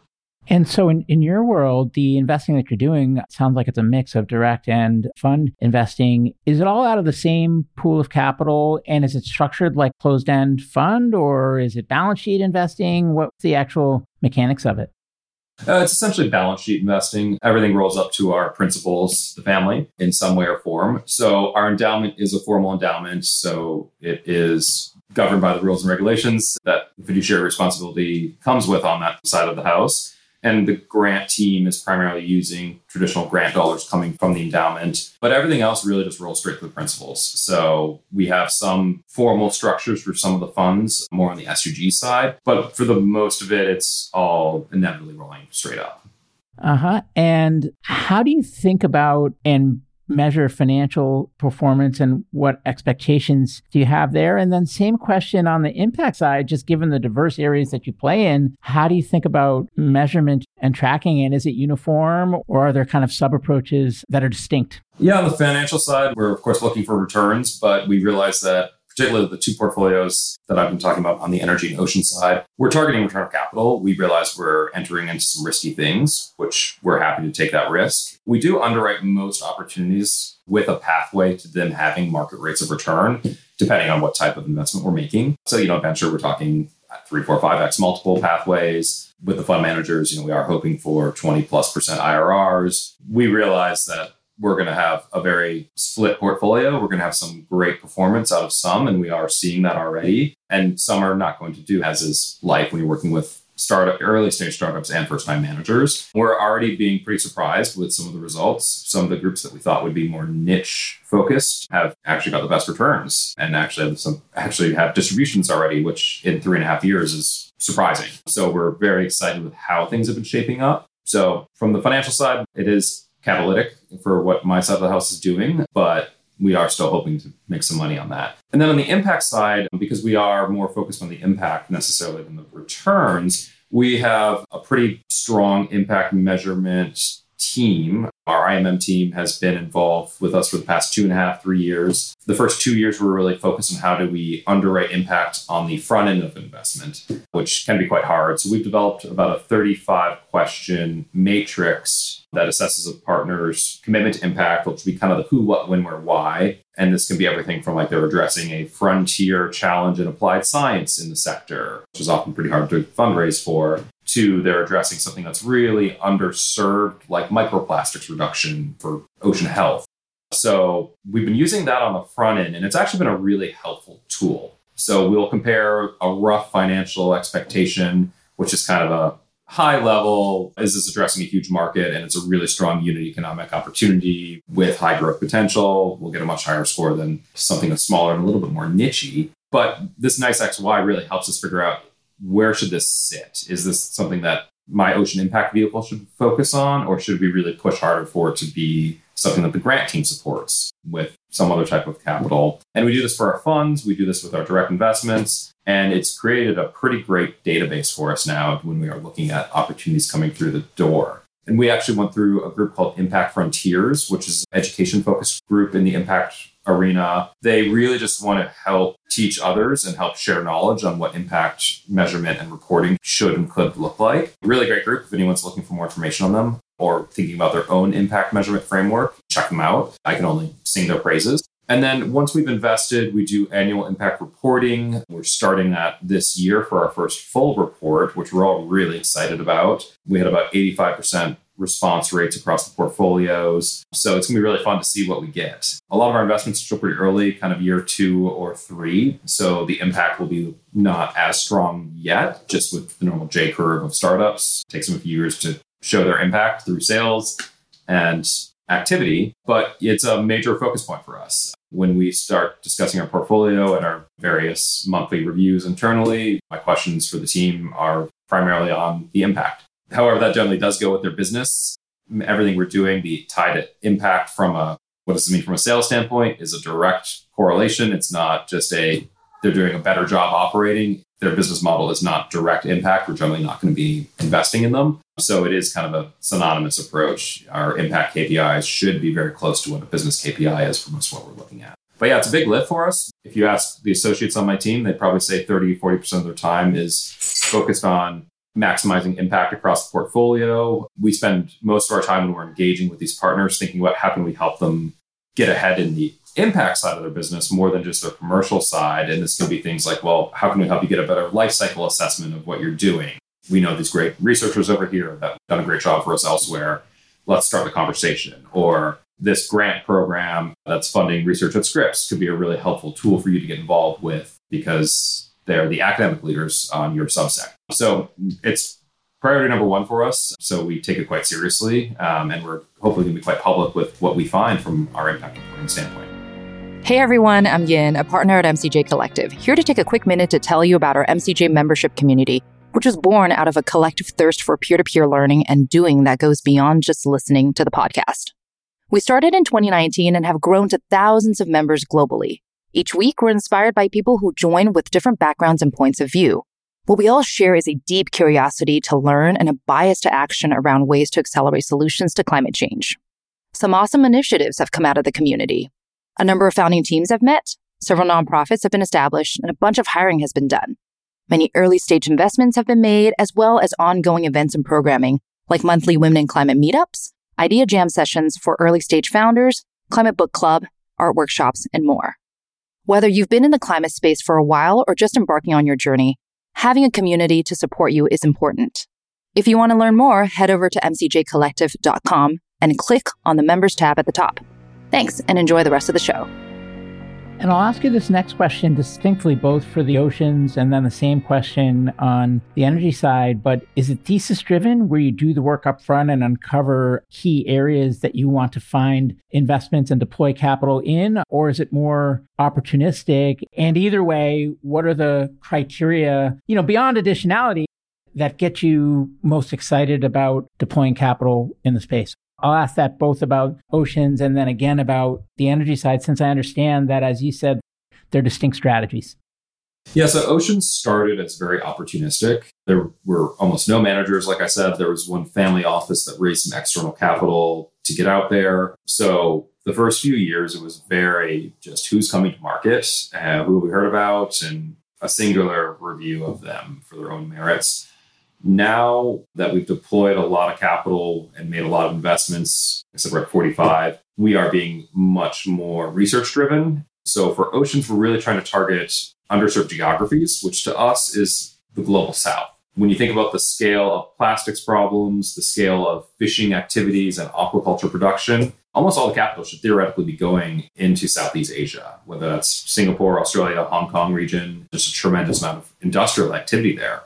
[0.50, 3.82] And so, in, in your world, the investing that you're doing sounds like it's a
[3.82, 6.32] mix of direct and fund investing.
[6.46, 8.80] Is it all out of the same pool of capital?
[8.86, 13.14] And is it structured like closed end fund or is it balance sheet investing?
[13.14, 14.90] What's the actual mechanics of it?
[15.66, 17.36] Uh, it's essentially balance sheet investing.
[17.42, 21.02] Everything rolls up to our principals, the family, in some way or form.
[21.04, 23.24] So our endowment is a formal endowment.
[23.24, 29.00] So it is governed by the rules and regulations that fiduciary responsibility comes with on
[29.00, 30.14] that side of the house.
[30.42, 35.32] And the grant team is primarily using traditional grant dollars coming from the endowment, but
[35.32, 37.24] everything else really just rolls straight to the principals.
[37.24, 41.92] So we have some formal structures for some of the funds, more on the S2G
[41.92, 46.06] side, but for the most of it, it's all inevitably rolling straight up.
[46.62, 47.02] Uh huh.
[47.14, 53.84] And how do you think about and measure financial performance and what expectations do you
[53.84, 54.36] have there?
[54.36, 57.92] And then, same question on the impact side, just given the diverse areas that you
[57.92, 61.24] play in, how do you think about measurement and tracking?
[61.24, 64.82] And is it uniform or are there kind of sub approaches that are distinct?
[64.98, 68.70] Yeah, on the financial side, we're of course looking for returns, but we realize that
[68.98, 72.44] particularly the two portfolios that I've been talking about on the energy and ocean side,
[72.56, 73.80] we're targeting return of capital.
[73.80, 78.18] We realize we're entering into some risky things, which we're happy to take that risk.
[78.26, 83.20] We do underwrite most opportunities with a pathway to them having market rates of return,
[83.56, 85.36] depending on what type of investment we're making.
[85.46, 86.70] So, you know, venture, we're talking
[87.06, 89.04] three, four, five X multiple pathways.
[89.22, 92.94] With the fund managers, you know, we are hoping for 20 plus percent IRRs.
[93.10, 96.74] We realize that we're going to have a very split portfolio.
[96.74, 99.76] We're going to have some great performance out of some, and we are seeing that
[99.76, 100.34] already.
[100.50, 103.98] And some are not going to do, as is life when you're working with startup,
[104.00, 106.08] early stage startups and first time managers.
[106.14, 108.84] We're already being pretty surprised with some of the results.
[108.86, 112.42] Some of the groups that we thought would be more niche focused have actually got
[112.42, 116.64] the best returns and actually have some actually have distributions already, which in three and
[116.64, 118.10] a half years is surprising.
[118.26, 120.86] So we're very excited with how things have been shaping up.
[121.04, 125.12] So from the financial side, it is catalytic for what my side of the house
[125.12, 128.38] is doing, but we are still hoping to make some money on that.
[128.52, 132.22] And then on the impact side, because we are more focused on the impact necessarily
[132.22, 138.08] than the returns, we have a pretty strong impact measurement team.
[138.26, 141.42] Our IMM team has been involved with us for the past two and a half,
[141.42, 142.14] three years.
[142.26, 145.78] The first two years, we're really focused on how do we underwrite impact on the
[145.78, 148.38] front end of investment, which can be quite hard.
[148.38, 154.66] So we've developed about a 35 question matrix that assesses a partner's commitment to impact,
[154.66, 156.58] which will be kind of the who, what, when, where, why.
[156.76, 161.00] And this can be everything from like they're addressing a frontier challenge in applied science
[161.00, 165.24] in the sector, which is often pretty hard to fundraise for, to they're addressing something
[165.24, 169.86] that's really underserved, like microplastics reduction for ocean health.
[170.32, 173.50] So we've been using that on the front end, and it's actually been a really
[173.50, 174.58] helpful tool.
[174.74, 179.18] So we'll compare a rough financial expectation, which is kind of a
[179.48, 183.50] high level is this addressing a huge market and it's a really strong unit economic
[183.54, 188.12] opportunity with high growth potential we'll get a much higher score than something that's smaller
[188.12, 191.80] and a little bit more nichey but this nice xy really helps us figure out
[192.20, 196.86] where should this sit is this something that my ocean impact vehicle should focus on
[196.86, 200.04] or should we really push harder for it to be something that the grant team
[200.04, 202.60] supports with some other type of capital.
[202.74, 205.92] And we do this for our funds, we do this with our direct investments, and
[205.92, 210.10] it's created a pretty great database for us now when we are looking at opportunities
[210.10, 211.22] coming through the door.
[211.46, 215.44] And we actually went through a group called Impact Frontiers, which is an education focused
[215.46, 217.30] group in the impact arena.
[217.42, 221.82] They really just want to help teach others and help share knowledge on what impact
[221.88, 224.34] measurement and reporting should and could look like.
[224.42, 225.04] Really great group.
[225.06, 228.64] If anyone's looking for more information on them or thinking about their own impact measurement
[228.64, 229.96] framework, check them out.
[230.04, 231.48] I can only sing their praises.
[231.68, 235.02] And then once we've invested, we do annual impact reporting.
[235.08, 239.38] We're starting that this year for our first full report, which we're all really excited
[239.40, 239.84] about.
[240.06, 243.84] We had about 85% response rates across the portfolios.
[243.92, 245.78] So it's going to be really fun to see what we get.
[245.90, 249.20] A lot of our investments are still pretty early, kind of year two or three.
[249.26, 253.82] So the impact will be not as strong yet, just with the normal J curve
[253.82, 254.62] of startups.
[254.68, 257.36] It takes them a few years to show their impact through sales
[257.86, 258.26] and
[258.70, 261.54] activity, but it's a major focus point for us.
[261.70, 267.18] When we start discussing our portfolio and our various monthly reviews internally, my questions for
[267.18, 269.64] the team are primarily on the impact.
[269.90, 271.76] However, that generally does go with their business.
[272.22, 275.58] Everything we're doing, the tied to impact from a what does it mean from a
[275.58, 277.92] sales standpoint is a direct correlation.
[277.92, 279.08] It's not just a
[279.42, 281.02] they're doing a better job operating.
[281.20, 283.08] Their business model is not direct impact.
[283.08, 285.00] We're generally not going to be investing in them.
[285.18, 287.46] So it is kind of a synonymous approach.
[287.50, 291.12] Our impact KPIs should be very close to what a business KPI is for most
[291.12, 291.74] of what we're looking at.
[291.98, 293.10] But yeah, it's a big lift for us.
[293.24, 296.34] If you ask the associates on my team, they'd probably say 30, 40% of their
[296.34, 298.26] time is focused on
[298.56, 300.86] maximizing impact across the portfolio.
[301.00, 304.10] We spend most of our time when we're engaging with these partners thinking about how
[304.10, 304.94] can we help them
[305.34, 309.10] get ahead in the impact side of their business more than just their commercial side.
[309.10, 311.28] And this can be things like, well, how can we help you get a better
[311.28, 313.12] life cycle assessment of what you're doing?
[313.50, 316.24] We know these great researchers over here that have done a great job for us
[316.24, 316.82] elsewhere.
[317.26, 318.46] Let's start the conversation.
[318.52, 323.20] Or this grant program that's funding research at Scripps could be a really helpful tool
[323.20, 327.54] for you to get involved with because they're the academic leaders on your subsect.
[327.72, 328.10] So
[328.44, 328.78] it's
[329.20, 330.34] priority number one for us.
[330.38, 333.74] So we take it quite seriously, um, and we're hopefully going to be quite public
[333.74, 336.08] with what we find from our impact reporting standpoint.
[336.84, 340.30] Hey everyone, I'm Yin, a partner at MCJ Collective, here to take a quick minute
[340.30, 342.42] to tell you about our MCJ membership community,
[342.78, 346.04] which was born out of a collective thirst for peer to peer learning and doing
[346.04, 348.30] that goes beyond just listening to the podcast.
[348.88, 352.40] We started in 2019 and have grown to thousands of members globally.
[352.72, 356.44] Each week, we're inspired by people who join with different backgrounds and points of view.
[356.86, 360.52] What we all share is a deep curiosity to learn and a bias to action
[360.52, 362.96] around ways to accelerate solutions to climate change.
[363.54, 365.68] Some awesome initiatives have come out of the community.
[366.20, 369.78] A number of founding teams have met, several nonprofits have been established, and a bunch
[369.78, 370.76] of hiring has been done.
[371.30, 375.62] Many early stage investments have been made, as well as ongoing events and programming, like
[375.62, 380.64] monthly Women in Climate meetups, idea jam sessions for early stage founders, climate book club,
[380.98, 382.14] art workshops, and more.
[382.86, 385.76] Whether you've been in the climate space for a while or just embarking on your
[385.76, 386.16] journey,
[386.54, 388.86] having a community to support you is important.
[389.34, 393.74] If you want to learn more, head over to mcjcollective.com and click on the members
[393.74, 394.40] tab at the top.
[394.90, 396.26] Thanks and enjoy the rest of the show.
[397.40, 400.90] And I'll ask you this next question distinctly, both for the oceans and then the
[400.90, 403.44] same question on the energy side.
[403.44, 407.46] But is it thesis driven, where you do the work up front and uncover key
[407.46, 411.22] areas that you want to find investments and deploy capital in?
[411.28, 413.44] Or is it more opportunistic?
[413.56, 417.66] And either way, what are the criteria, you know, beyond additionality
[418.16, 422.16] that get you most excited about deploying capital in the space?
[422.40, 426.28] I'll ask that both about oceans and then again about the energy side, since I
[426.28, 427.60] understand that, as you said,
[428.10, 429.16] they're distinct strategies.
[429.94, 432.50] Yeah, so Oceans started as very opportunistic.
[432.66, 434.26] There were almost no managers.
[434.26, 438.06] Like I said, there was one family office that raised some external capital to get
[438.06, 438.74] out there.
[438.86, 443.60] So the first few years, it was very just who's coming to market, uh, who
[443.60, 447.90] we heard about, and a singular review of them for their own merits.
[448.42, 453.12] Now that we've deployed a lot of capital and made a lot of investments, said
[453.12, 456.84] we're at 45, we are being much more research driven.
[457.04, 458.92] So for oceans, we're really trying to target
[459.30, 462.50] underserved geographies, which to us is the global south.
[462.74, 467.28] When you think about the scale of plastics problems, the scale of fishing activities and
[467.30, 472.48] aquaculture production, almost all the capital should theoretically be going into Southeast Asia, whether that's
[472.70, 477.02] Singapore, Australia, Hong Kong region, just a tremendous amount of industrial activity there.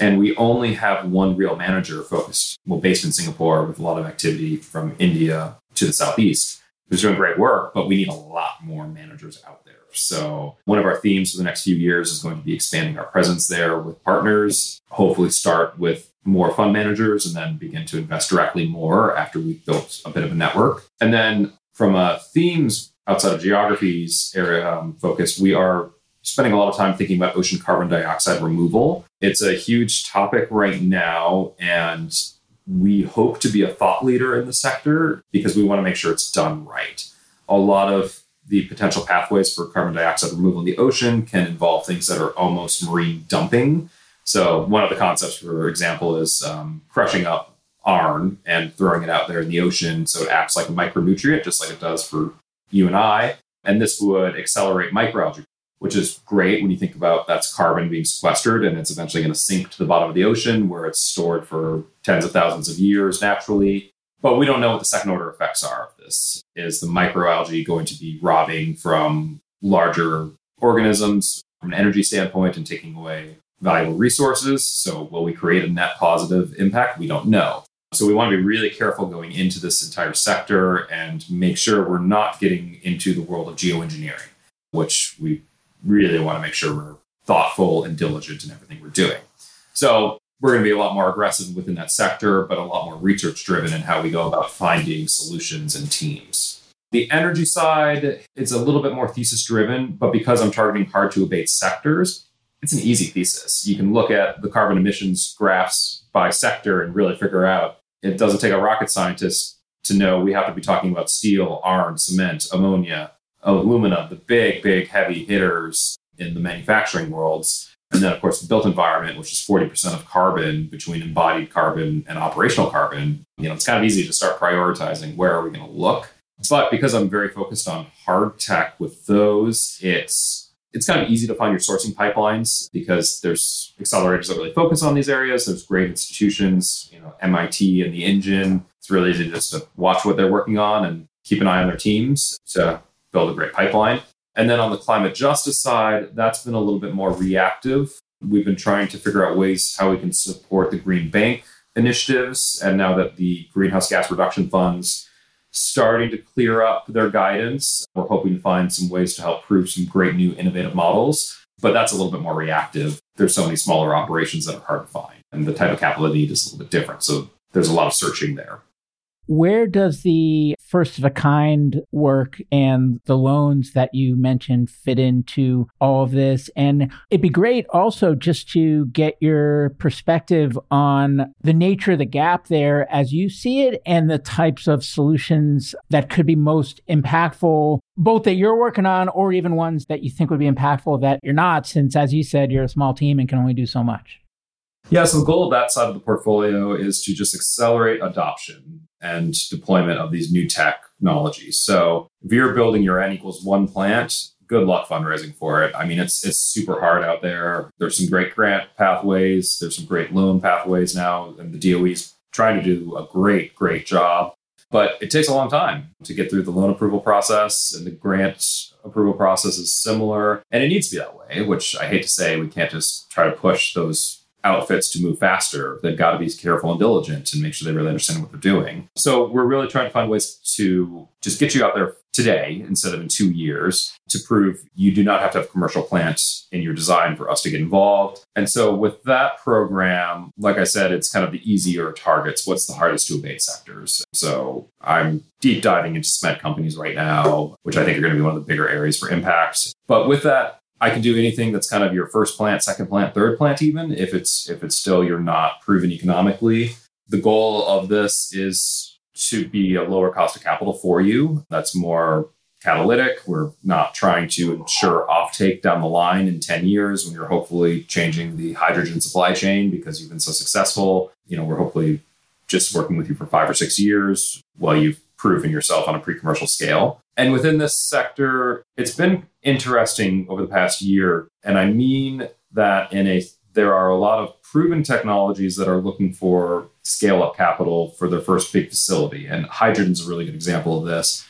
[0.00, 3.98] And we only have one real manager focused, well, based in Singapore with a lot
[3.98, 8.14] of activity from India to the Southeast, who's doing great work, but we need a
[8.14, 9.74] lot more managers out there.
[9.92, 12.98] So, one of our themes for the next few years is going to be expanding
[12.98, 17.98] our presence there with partners, hopefully, start with more fund managers and then begin to
[17.98, 20.84] invest directly more after we've built a bit of a network.
[21.00, 25.90] And then, from a themes outside of geographies area um, focus, we are
[26.24, 29.04] spending a lot of time thinking about ocean carbon dioxide removal.
[29.20, 32.12] It's a huge topic right now, and
[32.66, 35.96] we hope to be a thought leader in the sector because we want to make
[35.96, 37.08] sure it's done right.
[37.48, 41.86] A lot of the potential pathways for carbon dioxide removal in the ocean can involve
[41.86, 43.90] things that are almost marine dumping.
[44.24, 49.10] So, one of the concepts, for example, is um, crushing up iron and throwing it
[49.10, 52.06] out there in the ocean so it acts like a micronutrient, just like it does
[52.06, 52.32] for
[52.70, 53.36] you and I.
[53.62, 55.44] And this would accelerate microalgae,
[55.84, 59.30] which is great when you think about that's carbon being sequestered and it's eventually going
[59.30, 62.70] to sink to the bottom of the ocean where it's stored for tens of thousands
[62.70, 63.90] of years naturally.
[64.22, 66.42] But we don't know what the second order effects are of this.
[66.56, 72.66] Is the microalgae going to be robbing from larger organisms from an energy standpoint and
[72.66, 74.64] taking away valuable resources?
[74.64, 76.98] So, will we create a net positive impact?
[76.98, 77.64] We don't know.
[77.92, 81.86] So we want to be really careful going into this entire sector and make sure
[81.86, 84.30] we're not getting into the world of geoengineering,
[84.70, 85.42] which we
[85.84, 89.20] really want to make sure we're thoughtful and diligent in everything we're doing.
[89.72, 92.84] So we're going to be a lot more aggressive within that sector, but a lot
[92.84, 96.60] more research driven in how we go about finding solutions and teams.
[96.92, 101.12] The energy side, it's a little bit more thesis driven, but because I'm targeting hard
[101.12, 102.28] to abate sectors,
[102.62, 103.66] it's an easy thesis.
[103.66, 108.16] You can look at the carbon emissions graphs by sector and really figure out it
[108.16, 111.98] doesn't take a rocket scientist to know we have to be talking about steel, iron,
[111.98, 113.12] cement, ammonia,
[113.44, 117.70] aluminum, the big, big heavy hitters in the manufacturing worlds.
[117.92, 122.04] And then, of course, the built environment, which is 40% of carbon between embodied carbon
[122.08, 123.24] and operational carbon.
[123.36, 126.12] You know, it's kind of easy to start prioritizing where are we going to look.
[126.50, 131.28] But because I'm very focused on hard tech with those, it's it's kind of easy
[131.28, 135.46] to find your sourcing pipelines because there's accelerators that really focus on these areas.
[135.46, 138.66] There's great institutions, you know, MIT and the Engine.
[138.78, 141.68] It's really easy just to watch what they're working on and keep an eye on
[141.68, 142.82] their teams to
[143.14, 144.02] build a great pipeline.
[144.36, 147.92] And then on the climate justice side, that's been a little bit more reactive.
[148.20, 151.44] We've been trying to figure out ways how we can support the Green Bank
[151.76, 152.60] initiatives.
[152.62, 155.08] And now that the greenhouse gas reduction funds
[155.54, 157.86] starting to clear up their guidance.
[157.94, 161.72] We're hoping to find some ways to help prove some great new innovative models, but
[161.72, 163.00] that's a little bit more reactive.
[163.14, 166.08] There's so many smaller operations that are hard to find, and the type of capital
[166.08, 167.04] they need is a little bit different.
[167.04, 168.62] So there's a lot of searching there.
[169.26, 174.98] Where does the first of a kind work and the loans that you mentioned fit
[174.98, 176.50] into all of this?
[176.56, 182.04] And it'd be great also just to get your perspective on the nature of the
[182.04, 186.80] gap there as you see it and the types of solutions that could be most
[186.88, 191.00] impactful, both that you're working on or even ones that you think would be impactful
[191.00, 193.66] that you're not, since as you said, you're a small team and can only do
[193.66, 194.20] so much.
[194.90, 198.86] Yeah, so the goal of that side of the portfolio is to just accelerate adoption
[199.00, 201.58] and deployment of these new technologies.
[201.58, 205.74] So if you're building your N equals one plant, good luck fundraising for it.
[205.74, 207.70] I mean, it's it's super hard out there.
[207.78, 209.58] There's some great grant pathways.
[209.58, 213.86] There's some great loan pathways now, and the DOE's trying to do a great, great
[213.86, 214.34] job.
[214.70, 217.90] But it takes a long time to get through the loan approval process, and the
[217.90, 218.44] grant
[218.84, 220.42] approval process is similar.
[220.50, 222.38] And it needs to be that way, which I hate to say.
[222.40, 225.80] We can't just try to push those outfits to move faster.
[225.82, 228.40] They've got to be careful and diligent and make sure they really understand what they're
[228.40, 228.88] doing.
[228.96, 232.94] So we're really trying to find ways to just get you out there today instead
[232.94, 236.20] of in two years to prove you do not have to have commercial plant
[236.52, 238.24] in your design for us to get involved.
[238.36, 242.46] And so with that program, like I said, it's kind of the easier targets.
[242.46, 244.04] What's the hardest to abate sectors?
[244.12, 248.18] So I'm deep diving into cement companies right now, which I think are going to
[248.18, 249.74] be one of the bigger areas for impact.
[249.88, 253.14] But with that, I can do anything that's kind of your first plant, second plant,
[253.14, 256.76] third plant, even if it's if it's still you're not proven economically.
[257.08, 261.46] The goal of this is to be a lower cost of capital for you.
[261.48, 262.30] That's more
[262.62, 263.20] catalytic.
[263.26, 267.82] We're not trying to ensure offtake down the line in 10 years when you're hopefully
[267.82, 271.12] changing the hydrogen supply chain because you've been so successful.
[271.28, 272.00] You know, we're hopefully
[272.46, 275.98] just working with you for five or six years while you've proven yourself on a
[275.98, 277.00] pre-commercial scale.
[277.16, 281.28] And within this sector, it's been interesting over the past year.
[281.42, 283.22] And I mean that in a
[283.54, 288.08] there are a lot of proven technologies that are looking for scale up capital for
[288.08, 289.26] their first big facility.
[289.26, 291.24] And hydrogen's a really good example of this.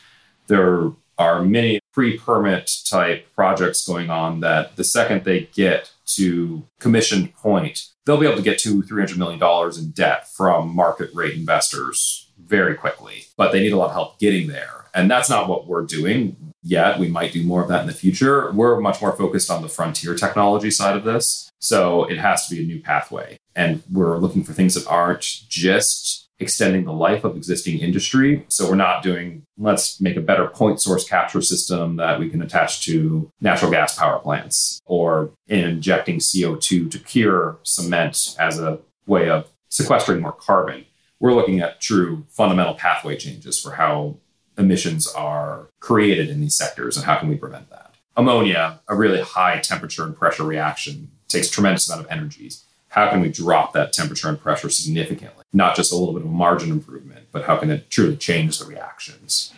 [0.47, 6.67] There are many pre permit type projects going on that the second they get to
[6.79, 9.41] commissioned point, they'll be able to get to $300 million
[9.79, 13.25] in debt from market rate investors very quickly.
[13.37, 14.84] But they need a lot of help getting there.
[14.95, 16.99] And that's not what we're doing yet.
[16.99, 18.51] We might do more of that in the future.
[18.51, 21.51] We're much more focused on the frontier technology side of this.
[21.59, 23.37] So it has to be a new pathway.
[23.55, 28.45] And we're looking for things that aren't just extending the life of existing industry.
[28.49, 32.41] So we're not doing, let's make a better point source capture system that we can
[32.41, 39.29] attach to natural gas power plants or injecting CO2 to cure cement as a way
[39.29, 40.85] of sequestering more carbon.
[41.19, 44.17] We're looking at true fundamental pathway changes for how
[44.57, 47.95] emissions are created in these sectors and how can we prevent that?
[48.17, 52.63] Ammonia, a really high temperature and pressure reaction, takes tremendous amount of energies.
[52.89, 55.43] How can we drop that temperature and pressure significantly?
[55.51, 58.65] Not just a little bit of margin improvement, but how can it truly change the
[58.65, 59.53] reactions?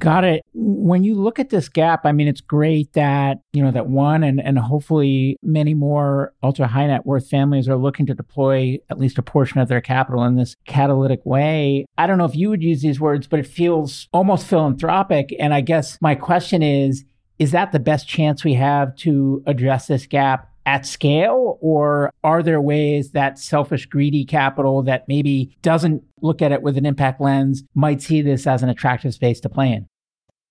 [0.00, 0.42] Got it.
[0.54, 4.22] When you look at this gap, I mean, it's great that, you know, that one
[4.22, 8.98] and, and hopefully many more ultra high net worth families are looking to deploy at
[8.98, 11.84] least a portion of their capital in this catalytic way.
[11.98, 15.34] I don't know if you would use these words, but it feels almost philanthropic.
[15.40, 17.04] And I guess my question is,
[17.40, 21.58] is that the best chance we have to address this gap at scale?
[21.60, 26.76] Or are there ways that selfish, greedy capital that maybe doesn't look at it with
[26.76, 29.86] an impact lens might see this as an attractive space to play in?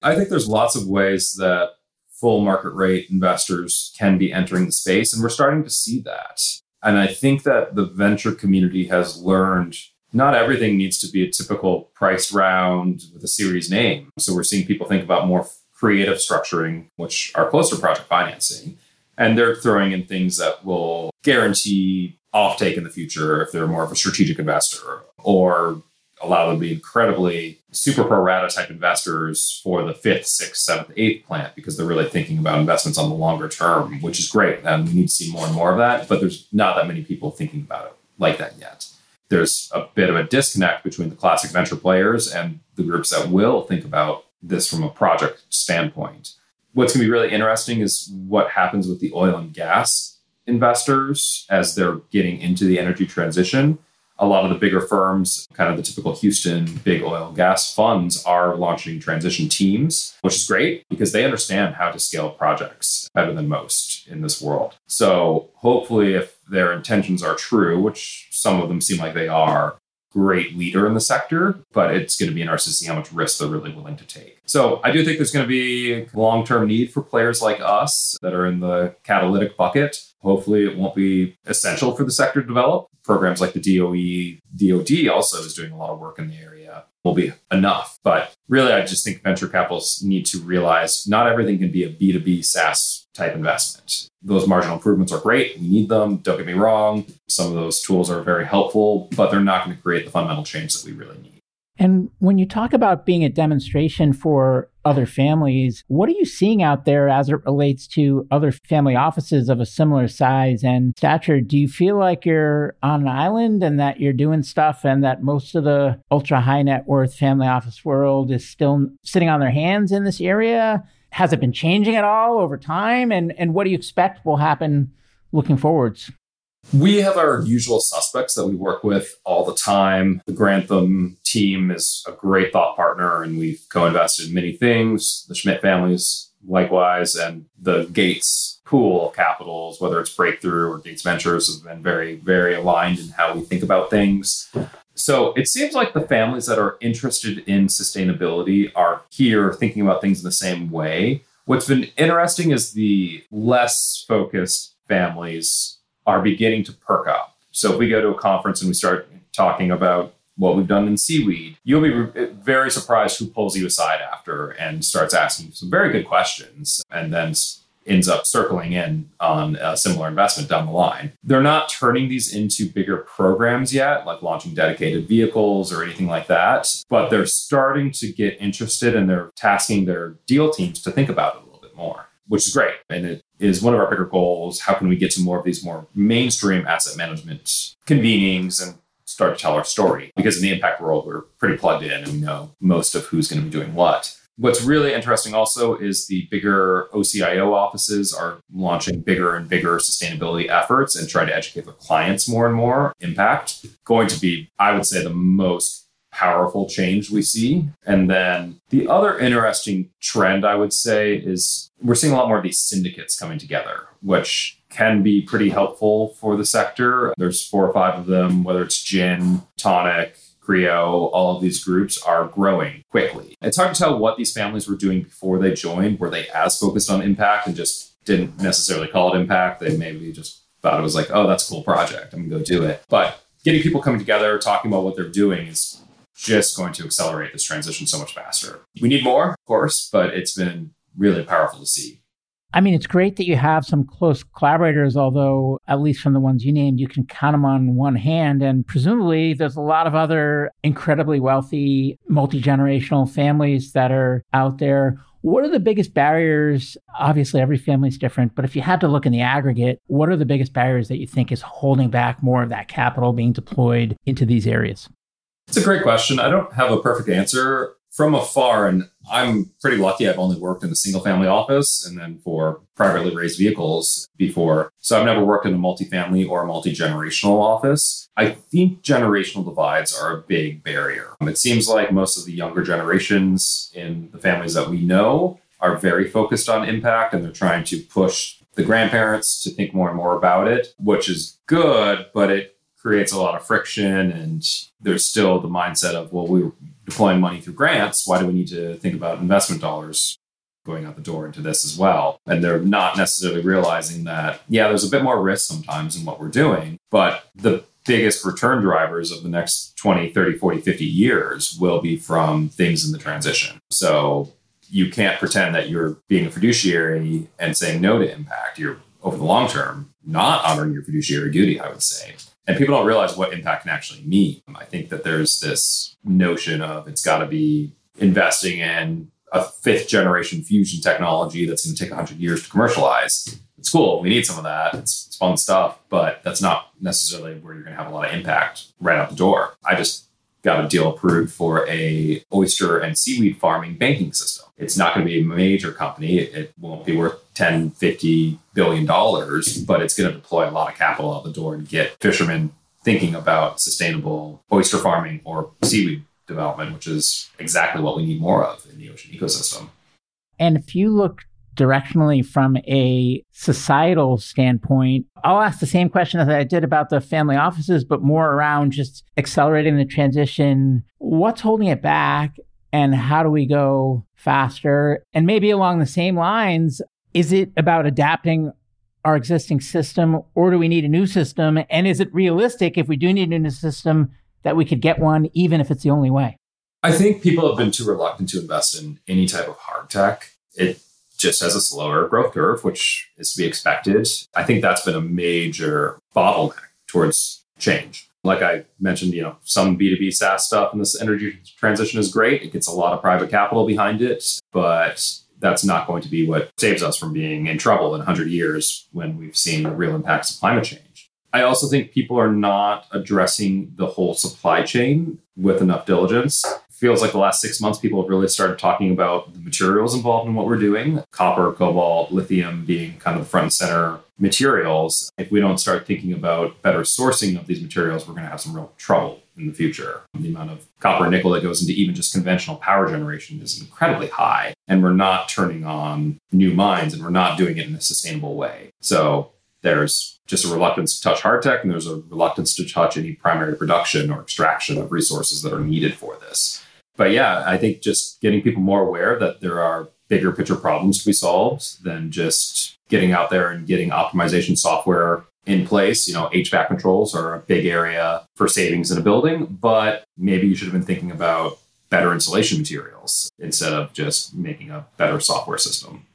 [0.02, 1.70] I think there's lots of ways that
[2.10, 6.42] full market rate investors can be entering the space, and we're starting to see that.
[6.84, 9.78] And I think that the venture community has learned
[10.14, 14.10] not everything needs to be a typical priced round with a series name.
[14.18, 18.78] So we're seeing people think about more creative structuring, which are closer to project financing.
[19.18, 23.84] And they're throwing in things that will guarantee offtake in the future if they're more
[23.84, 25.82] of a strategic investor or
[26.22, 30.92] allow them to be incredibly super pro rata type investors for the fifth, sixth, seventh,
[30.98, 34.60] eighth plant because they're really thinking about investments on the longer term, which is great.
[34.64, 36.08] And we need to see more and more of that.
[36.08, 38.88] But there's not that many people thinking about it like that yet.
[39.30, 43.30] There's a bit of a disconnect between the classic venture players and the groups that
[43.30, 46.34] will think about this from a project standpoint.
[46.78, 51.48] What's going to be really interesting is what happens with the oil and gas investors
[51.50, 53.80] as they're getting into the energy transition.
[54.20, 57.74] A lot of the bigger firms, kind of the typical Houston big oil and gas
[57.74, 63.10] funds, are launching transition teams, which is great because they understand how to scale projects
[63.16, 64.76] better than most in this world.
[64.86, 69.80] So, hopefully, if their intentions are true, which some of them seem like they are,
[70.12, 73.12] great leader in the sector, but it's going to be interesting to see how much
[73.12, 74.40] risk they're really willing to take.
[74.46, 78.18] So I do think there's going to be long term need for players like us
[78.22, 80.04] that are in the catalytic bucket.
[80.22, 82.88] Hopefully, it won't be essential for the sector to develop.
[83.04, 86.84] Programs like the DOE, DOD also is doing a lot of work in the area
[87.08, 87.98] will be enough.
[88.04, 91.90] But really, I just think venture capitalists need to realize not everything can be a
[91.90, 94.10] B2B SaaS type investment.
[94.22, 95.58] Those marginal improvements are great.
[95.60, 96.18] We need them.
[96.18, 97.06] Don't get me wrong.
[97.28, 100.44] Some of those tools are very helpful, but they're not going to create the fundamental
[100.44, 101.38] change that we really need.
[101.80, 106.64] And when you talk about being a demonstration for other families, what are you seeing
[106.64, 111.40] out there as it relates to other family offices of a similar size and stature?
[111.40, 115.22] Do you feel like you're on an island and that you're doing stuff and that
[115.22, 119.52] most of the ultra high net worth family office world is still sitting on their
[119.52, 120.84] hands in this area?
[121.18, 123.12] Has it been changing at all over time?
[123.12, 124.94] And, and what do you expect will happen
[125.32, 126.12] looking forwards?
[126.72, 130.22] We have our usual suspects that we work with all the time.
[130.28, 135.26] The Grantham team is a great thought partner, and we've co invested in many things.
[135.28, 141.02] The Schmidt families, likewise, and the Gates pool of capitals, whether it's Breakthrough or Gates
[141.02, 144.54] Ventures, have been very, very aligned in how we think about things.
[145.00, 150.02] So it seems like the families that are interested in sustainability are here thinking about
[150.02, 151.24] things in the same way.
[151.46, 157.36] What's been interesting is the less focused families are beginning to perk up.
[157.52, 160.88] So if we go to a conference and we start talking about what we've done
[160.88, 165.70] in seaweed, you'll be very surprised who pulls you aside after and starts asking some
[165.70, 167.34] very good questions and then
[167.88, 171.14] ends up circling in on a similar investment down the line.
[171.24, 176.28] They're not turning these into bigger programs yet, like launching dedicated vehicles or anything like
[176.28, 181.10] that, but they're starting to get interested and they're tasking their deal teams to think
[181.10, 182.76] about it a little bit more, which is great.
[182.90, 184.62] And it is one of our bigger goals.
[184.62, 187.46] How can we get to more of these more mainstream asset management
[187.86, 190.12] convenings and start to tell our story?
[190.16, 193.28] Because in the impact world, we're pretty plugged in and we know most of who's
[193.28, 194.18] going to be doing what.
[194.40, 200.48] What's really interesting also is the bigger OCIO offices are launching bigger and bigger sustainability
[200.48, 202.94] efforts and trying to educate their clients more and more.
[203.00, 207.68] Impact going to be, I would say, the most powerful change we see.
[207.86, 212.38] And then the other interesting trend I would say is we're seeing a lot more
[212.38, 217.14] of these syndicates coming together, which can be pretty helpful for the sector.
[217.18, 220.18] There's four or five of them, whether it's GIIN, Toniic,
[220.48, 223.36] CREO, all of these groups are growing quickly.
[223.42, 226.00] It's hard to tell what these families were doing before they joined.
[226.00, 229.60] Were they as focused on impact and just didn't necessarily call it impact?
[229.60, 232.14] They maybe just thought it was like, oh, that's a cool project.
[232.14, 232.84] I'm going to go do it.
[232.90, 235.82] But getting people coming together, talking about what they're doing is
[236.16, 238.62] just going to accelerate this transition so much faster.
[238.82, 242.02] We need more, of course, but it's been really powerful to see.
[242.54, 246.20] I mean, it's great that you have some close collaborators, although, at least from the
[246.20, 248.42] ones you named, you can count them on one hand.
[248.42, 254.60] And presumably, there's a lot of other incredibly wealthy, multi generational families that are out
[254.60, 254.98] there.
[255.22, 256.78] What are the biggest barriers?
[256.98, 260.08] Obviously, every family is different, but if you had to look in the aggregate, what
[260.08, 263.34] are the biggest barriers that you think is holding back more of that capital being
[263.34, 264.88] deployed into these areas?
[265.50, 266.20] It's a great question.
[266.20, 270.08] I don't have a perfect answer from afar, and I'm pretty lucky.
[270.08, 274.72] I've only worked in a single family office and then for privately raised vehicles before.
[274.82, 278.08] So I've never worked in a multifamily or a multi generational office.
[278.16, 281.16] I think generational divides are a big barrier.
[281.22, 285.76] It seems like most of the younger generations in the families that we know are
[285.76, 289.98] very focused on impact and they're trying to push the grandparents to think more and
[289.98, 294.46] more about it, which is good, but it creates a lot of friction and
[294.80, 296.44] there's still the mindset of well we
[296.88, 300.18] deploying money through grants why do we need to think about investment dollars
[300.66, 302.20] going out the door into this as well?
[302.26, 306.20] And they're not necessarily realizing that yeah there's a bit more risk sometimes in what
[306.20, 311.58] we're doing but the biggest return drivers of the next 20 30 40 50 years
[311.60, 313.60] will be from things in the transition.
[313.70, 314.34] So
[314.70, 318.60] you can't pretend that you're being a fiduciary and saying no to impact.
[318.60, 322.16] You're over the long term not honoring your fiduciary duty i would say
[322.48, 324.42] and people don't realize what impact can actually mean.
[324.56, 329.90] I think that there's this notion of it's got to be investing in a fifth
[329.90, 333.40] generation fusion technology that's going to take 100 years to commercialize.
[333.58, 334.00] It's cool.
[334.00, 334.74] We need some of that.
[334.76, 338.08] It's, it's fun stuff, but that's not necessarily where you're going to have a lot
[338.08, 339.56] of impact right out the door.
[339.66, 340.07] I just
[340.48, 344.46] got a deal approved for a oyster and seaweed farming banking system.
[344.58, 346.20] It's not going to be a major company.
[346.20, 350.72] It won't be worth 10, 50 billion dollars, but it's going to deploy a lot
[350.72, 356.06] of capital out the door and get fishermen thinking about sustainable oyster farming or seaweed
[356.28, 359.68] development, which is exactly what we need more of in the ocean ecosystem.
[360.40, 361.26] And if you look
[361.58, 367.02] directionally from a societal standpoint, I'll ask the same question as I did about the
[367.02, 370.84] family offices, but more around just accelerating the transition.
[371.00, 372.38] What's holding it back?
[372.72, 375.04] And how do we go faster?
[375.14, 376.82] And maybe along the same lines,
[377.14, 378.52] is it about adapting
[379.04, 381.60] our existing system or do we need a new system?
[381.70, 384.12] And is it realistic if we do need a new system
[384.44, 386.38] that we could get one, even if it's the only way?
[386.84, 390.32] I think people have been too reluctant to invest in any type of hard tech.
[390.56, 390.80] It
[391.18, 394.08] just has a slower growth curve, which is to be expected.
[394.36, 396.58] I think that's been a major bottleneck
[396.88, 398.10] towards change.
[398.24, 402.44] Like I mentioned, you know, some B2B SaaS stuff in this energy transition is great.
[402.44, 406.28] It gets a lot of private capital behind it, but that's not going to be
[406.28, 409.96] what saves us from being in trouble in 100 years when we've seen the real
[409.96, 410.82] impacts of climate change.
[411.34, 416.44] I also think people are not addressing the whole supply chain with enough diligence
[416.78, 420.28] feels like the last six months, people have really started talking about the materials involved
[420.28, 425.12] in what we're doing copper, cobalt, lithium being kind of the front and center materials.
[425.18, 428.42] If we don't start thinking about better sourcing of these materials, we're going to have
[428.42, 430.02] some real trouble in the future.
[430.14, 433.60] The amount of copper and nickel that goes into even just conventional power generation is
[433.60, 434.54] incredibly high.
[434.68, 438.36] And we're not turning on new mines and we're not doing it in a sustainable
[438.36, 438.70] way.
[438.82, 439.32] So
[439.68, 443.14] there's just a reluctance to touch hard tech and there's a reluctance to touch any
[443.14, 446.64] primary production or extraction of resources that are needed for this
[446.98, 451.00] but yeah, I think just getting people more aware that there are bigger picture problems
[451.00, 456.08] to be solved than just getting out there and getting optimization software in place.
[456.08, 460.48] You know, HVAC controls are a big area for savings in a building, but maybe
[460.48, 461.60] you should have been thinking about
[461.90, 466.06] better insulation materials instead of just making a better software system.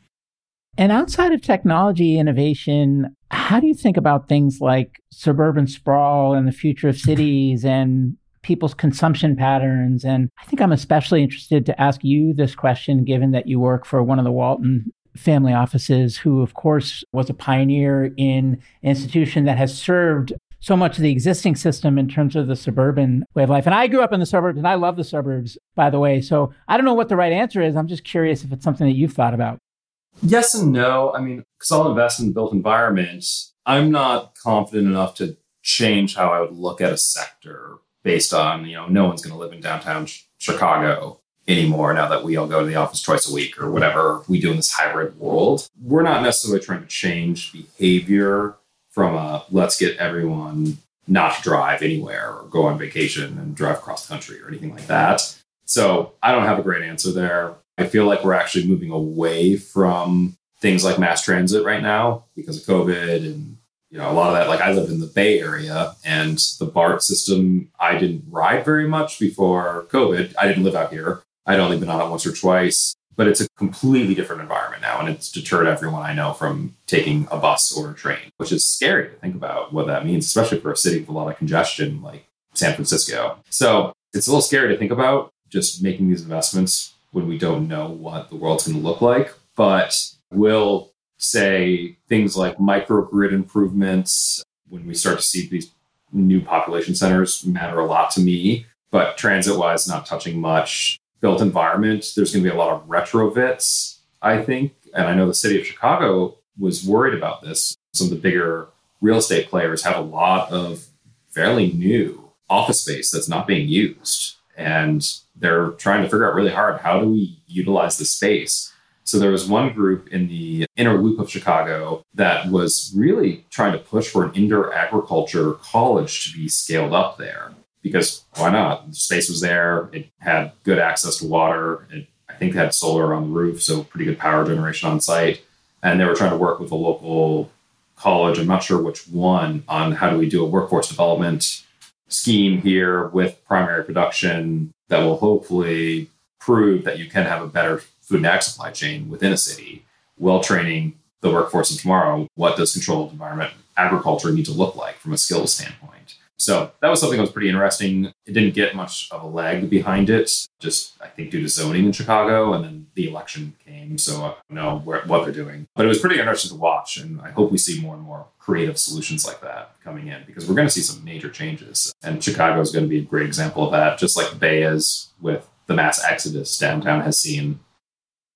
[0.76, 6.46] And outside of technology innovation, how do you think about things like suburban sprawl and
[6.46, 10.04] the future of cities and people's consumption patterns.
[10.04, 13.86] And I think I'm especially interested to ask you this question, given that you work
[13.86, 18.90] for one of the Walton family offices, who, of course, was a pioneer in an
[18.90, 23.24] institution that has served so much of the existing system in terms of the suburban
[23.34, 23.66] way of life.
[23.66, 26.20] And I grew up in the suburbs and I love the suburbs, by the way.
[26.20, 27.74] So I don't know what the right answer is.
[27.74, 29.58] I'm just curious if it's something that you've thought about.
[30.20, 31.12] Yes and no.
[31.14, 33.24] I mean, because I'll invest in the built environment,
[33.64, 38.66] I'm not confident enough to change how I would look at a sector based on,
[38.66, 40.06] you know, no one's going to live in downtown
[40.38, 44.22] Chicago anymore now that we all go to the office twice a week or whatever
[44.28, 45.68] we do in this hybrid world.
[45.80, 48.56] We're not necessarily trying to change behavior
[48.90, 53.78] from a let's get everyone not to drive anywhere or go on vacation and drive
[53.78, 55.36] across the country or anything like that.
[55.64, 57.54] So I don't have a great answer there.
[57.78, 62.56] I feel like we're actually moving away from things like mass transit right now because
[62.58, 63.56] of COVID and
[63.90, 66.64] you know, a lot of that, like I live in the Bay Area and the
[66.64, 70.34] BART system, I didn't ride very much before COVID.
[70.38, 71.22] I didn't live out here.
[71.44, 72.94] I'd only been on it once or twice.
[73.16, 74.98] but it's a completely different environment now.
[74.98, 78.66] And it's deterred everyone I know from taking a bus or a train, which is
[78.66, 81.36] scary to think about what that means, especially for a city with a lot of
[81.36, 83.38] congestion like San Francisco.
[83.50, 87.68] So it's a little scary to think about just making these investments when we don't
[87.68, 89.32] know what the world's going to look like.
[89.54, 89.96] But
[90.30, 95.70] we'll say things like microgrid improvements when we start to see these
[96.12, 98.66] new population centers matter a lot to me.
[98.90, 100.98] But transit wise, not touching much.
[101.20, 104.72] Built environment, there's going to be a lot of retrofits, I think.
[104.92, 107.76] And I know the city of Chicago was worried about this.
[107.92, 108.68] Some of the bigger
[109.00, 110.86] real estate players have a lot of
[111.30, 114.36] fairly new office space that's not being used.
[114.56, 118.72] And they're trying to figure out really hard how do we utilize the space.
[119.04, 123.72] So there was one group in the inner loop of Chicago that was really trying
[123.72, 127.52] to push for an indoor agriculture college to be scaled up there
[127.82, 128.88] because why not?
[128.88, 129.90] The space was there.
[129.92, 131.86] It had good access to water.
[131.90, 135.00] It, I think, they had solar on the roof, so pretty good power generation on
[135.00, 135.42] site.
[135.82, 137.50] And they were trying to work with a local
[137.96, 138.38] college.
[138.38, 141.64] I'm not sure which one on how do we do a workforce development
[142.12, 146.08] scheme here with primary production that will hopefully
[146.38, 149.84] prove that you can have a better food and ag supply chain within a city
[150.16, 152.28] while training the workforce of tomorrow.
[152.34, 156.16] What does controlled environment agriculture need to look like from a skills standpoint?
[156.42, 158.06] So that was something that was pretty interesting.
[158.26, 160.28] It didn't get much of a leg behind it,
[160.58, 164.26] just I think due to zoning in Chicago, and then the election came, so I
[164.26, 165.68] don't know where, what they're doing.
[165.76, 168.26] But it was pretty interesting to watch, and I hope we see more and more
[168.40, 172.24] creative solutions like that coming in because we're going to see some major changes, and
[172.24, 175.48] Chicago is going to be a great example of that, just like Bay is with
[175.68, 177.60] the mass exodus downtown has seen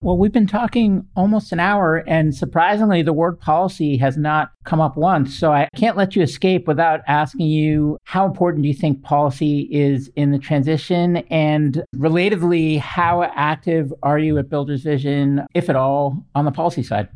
[0.03, 4.81] well, we've been talking almost an hour, and surprisingly, the word policy has not come
[4.81, 5.39] up once.
[5.39, 9.69] So I can't let you escape without asking you how important do you think policy
[9.71, 11.19] is in the transition?
[11.31, 16.83] And relatively, how active are you at Builders Vision, if at all, on the policy
[16.83, 17.09] side?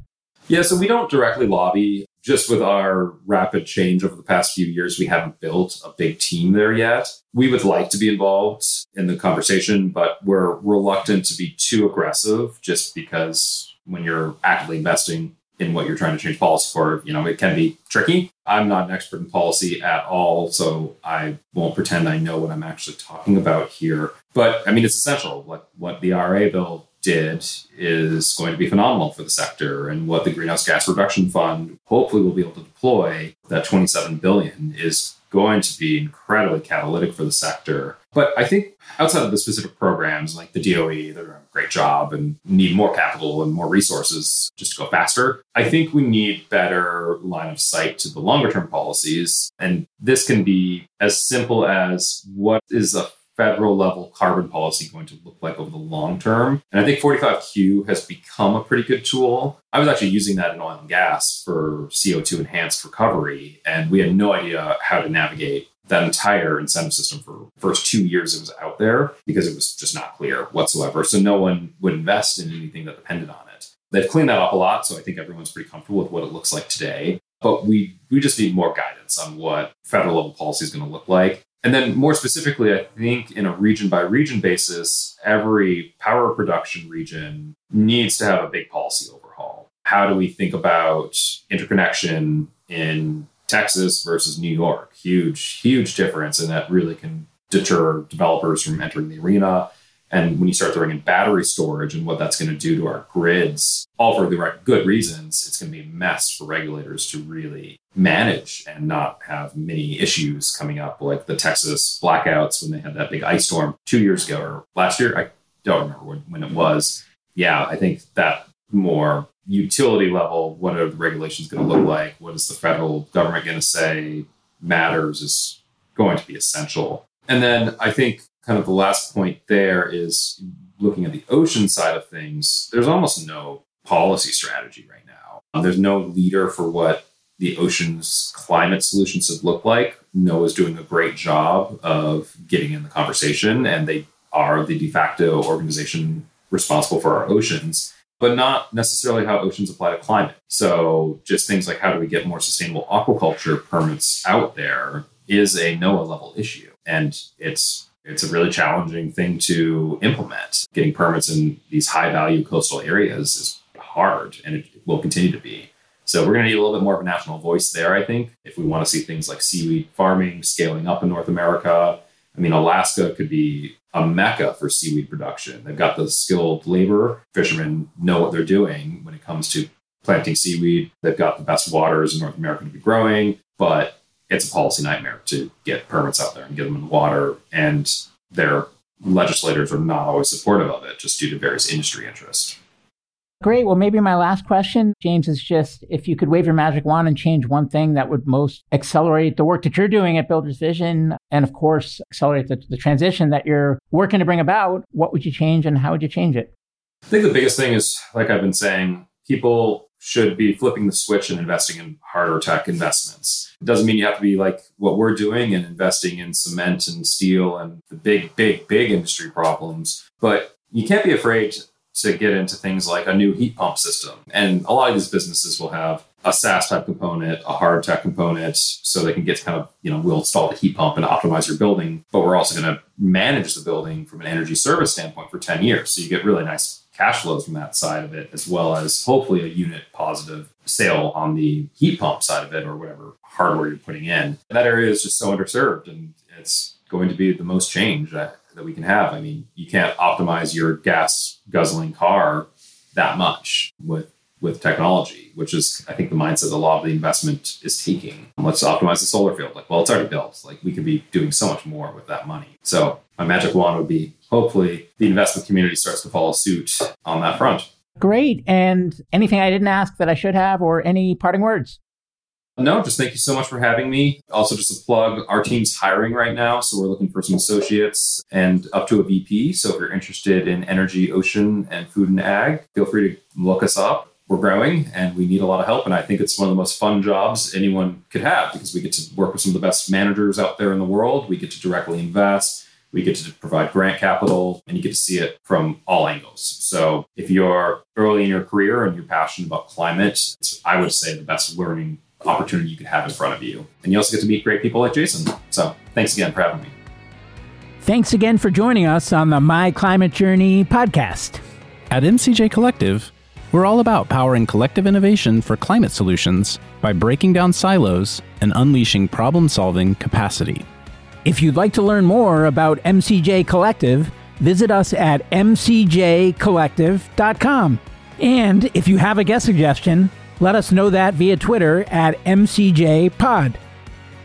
[0.48, 4.66] Yeah, so we don't directly lobby just with our rapid change over the past few
[4.66, 7.08] years, we haven't built a big team there yet.
[7.32, 8.64] We would like to be involved
[8.94, 14.78] in the conversation, but we're reluctant to be too aggressive just because when you're actively
[14.78, 18.32] investing in what you're trying to change policy for, you know, it can be tricky.
[18.46, 22.50] I'm not an expert in policy at all, so I won't pretend I know what
[22.50, 24.12] I'm actually talking about here.
[24.32, 25.44] But I mean, it's essential.
[25.46, 27.46] Like what the IRA bill did
[27.76, 31.78] is going to be phenomenal for the sector and what the greenhouse gas reduction fund
[31.86, 37.14] hopefully will be able to deploy that 27 billion is going to be incredibly catalytic
[37.14, 37.96] for the sector.
[38.12, 41.70] But i think outside of the specific programs like the doe they're doing a great
[41.70, 45.42] job and need more capital and more resources just to go faster.
[45.54, 49.50] I think we need better line of sight to the longer term policies.
[49.58, 53.08] And this can be as simple as what is a
[53.40, 56.62] federal level carbon policy going to look like over the long term?
[56.70, 59.58] And I think 45Q has become a pretty good tool.
[59.72, 64.00] I was actually using that in oil and gas for CO2 enhanced recovery, and we
[64.00, 68.34] had no idea how to navigate that entire incentive system for the first two years
[68.34, 71.02] it was out there because it was just not clear whatsoever.
[71.02, 73.70] So no one would invest in anything that depended on it.
[73.90, 76.32] They've cleaned that up a lot, so I think everyone's pretty comfortable with what it
[76.32, 77.20] looks like today.
[77.40, 80.90] But we we just need more guidance on what federal level policy is going to
[80.90, 81.42] look like.
[81.62, 86.88] And then, more specifically, I think in a region by region basis, every power production
[86.88, 89.70] region needs to have a big policy overhaul.
[89.82, 91.18] How do we think about
[91.50, 94.94] interconnection in Texas versus New York?
[94.94, 96.40] Huge, huge difference.
[96.40, 99.70] And that really can deter developers from entering the arena.
[100.10, 102.86] And when you start throwing in battery storage and what that's going to do to
[102.88, 106.46] our grids, all for the right good reasons, it's going to be a mess for
[106.46, 112.62] regulators to really manage and not have many issues coming up, like the Texas blackouts
[112.62, 115.16] when they had that big ice storm two years ago or last year.
[115.16, 115.30] I
[115.62, 117.04] don't remember when, when it was.
[117.34, 122.16] Yeah, I think that more utility level, what are the regulations going to look like?
[122.18, 124.24] What is the federal government going to say
[124.60, 125.62] matters is
[125.94, 127.06] going to be essential.
[127.28, 130.42] And then I think kind of the last point there is
[130.78, 135.42] looking at the ocean side of things, there's almost no policy strategy right now.
[135.52, 137.06] Um, there's no leader for what
[137.38, 139.98] the ocean's climate solutions should look like.
[140.16, 144.90] NOAA's doing a great job of getting in the conversation, and they are the de
[144.90, 150.36] facto organization responsible for our oceans, but not necessarily how oceans apply to climate.
[150.48, 155.56] So, just things like how do we get more sustainable aquaculture permits out there is
[155.56, 156.70] a NOAA level issue.
[156.84, 160.66] And it's it's a really challenging thing to implement.
[160.72, 165.38] Getting permits in these high value coastal areas is hard and it will continue to
[165.38, 165.70] be.
[166.04, 168.04] So we're going to need a little bit more of a national voice there, I
[168.04, 172.00] think, if we want to see things like seaweed farming scaling up in North America.
[172.36, 175.62] I mean, Alaska could be a mecca for seaweed production.
[175.62, 177.22] They've got the skilled labor.
[177.32, 179.68] Fishermen know what they're doing when it comes to
[180.02, 180.90] planting seaweed.
[181.02, 183.99] They've got the best waters in North America to be growing, but
[184.30, 187.36] it's a policy nightmare to get permits out there and get them in the water.
[187.52, 187.92] And
[188.30, 188.66] their
[189.02, 192.56] legislators are not always supportive of it just due to various industry interests.
[193.42, 193.64] Great.
[193.64, 197.08] Well, maybe my last question, James, is just if you could wave your magic wand
[197.08, 200.58] and change one thing that would most accelerate the work that you're doing at Builders
[200.58, 205.10] Vision, and of course, accelerate the, the transition that you're working to bring about, what
[205.12, 206.52] would you change and how would you change it?
[207.02, 210.92] I think the biggest thing is, like I've been saying, people should be flipping the
[210.92, 213.54] switch and investing in harder tech investments.
[213.60, 216.88] It doesn't mean you have to be like what we're doing and investing in cement
[216.88, 221.54] and steel and the big, big, big industry problems, but you can't be afraid
[221.94, 224.18] to get into things like a new heat pump system.
[224.30, 228.02] And a lot of these businesses will have a SaaS type component, a hard tech
[228.02, 230.96] component, so they can get to kind of, you know, we'll install the heat pump
[230.96, 234.54] and optimize your building, but we're also going to manage the building from an energy
[234.54, 235.90] service standpoint for 10 years.
[235.90, 239.02] So you get really nice cash flows from that side of it, as well as
[239.04, 243.68] hopefully a unit positive sale on the heat pump side of it or whatever hardware
[243.68, 244.36] you're putting in.
[244.50, 248.36] That area is just so underserved and it's going to be the most change that,
[248.54, 249.14] that we can have.
[249.14, 252.48] I mean, you can't optimize your gas guzzling car
[252.94, 256.92] that much with with technology, which is I think the mindset a lot of the
[256.92, 258.28] investment is taking.
[258.38, 259.54] Let's optimize the solar field.
[259.54, 260.40] Like, well, it's already built.
[260.44, 262.58] Like we could be doing so much more with that money.
[262.62, 267.20] So my magic wand would be hopefully the investment community starts to follow suit on
[267.20, 267.70] that front.
[267.98, 268.42] Great.
[268.46, 271.80] And anything I didn't ask that I should have, or any parting words?
[272.56, 274.20] No, just thank you so much for having me.
[274.30, 276.60] Also, just a plug our team's hiring right now.
[276.60, 279.52] So, we're looking for some associates and up to a VP.
[279.54, 283.62] So, if you're interested in energy, ocean, and food and ag, feel free to look
[283.62, 284.09] us up.
[284.30, 285.84] We're growing and we need a lot of help.
[285.84, 288.80] And I think it's one of the most fun jobs anyone could have because we
[288.80, 291.28] get to work with some of the best managers out there in the world.
[291.28, 294.96] We get to directly invest we get to provide grant capital and you get to
[294.96, 296.40] see it from all angles.
[296.42, 300.92] So if you're early in your career and you're passionate about climate, it's, I would
[300.92, 303.66] say the best learning opportunity you could have in front of you.
[303.82, 305.32] And you also get to meet great people like Jason.
[305.50, 306.68] So thanks again for having me.
[307.82, 311.40] Thanks again for joining us on the My Climate Journey podcast.
[311.90, 313.10] At MCJ Collective,
[313.52, 319.08] we're all about powering collective innovation for climate solutions by breaking down silos and unleashing
[319.08, 320.64] problem solving capacity.
[321.24, 327.80] If you'd like to learn more about MCJ Collective, visit us at mcjcollective.com.
[328.20, 333.54] And if you have a guest suggestion, let us know that via Twitter at MCJPod.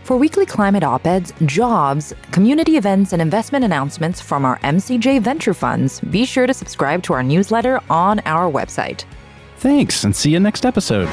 [0.05, 5.55] For weekly climate op eds, jobs, community events, and investment announcements from our MCJ venture
[5.55, 9.05] funds, be sure to subscribe to our newsletter on our website.
[9.57, 11.09] Thanks, and see you next episode.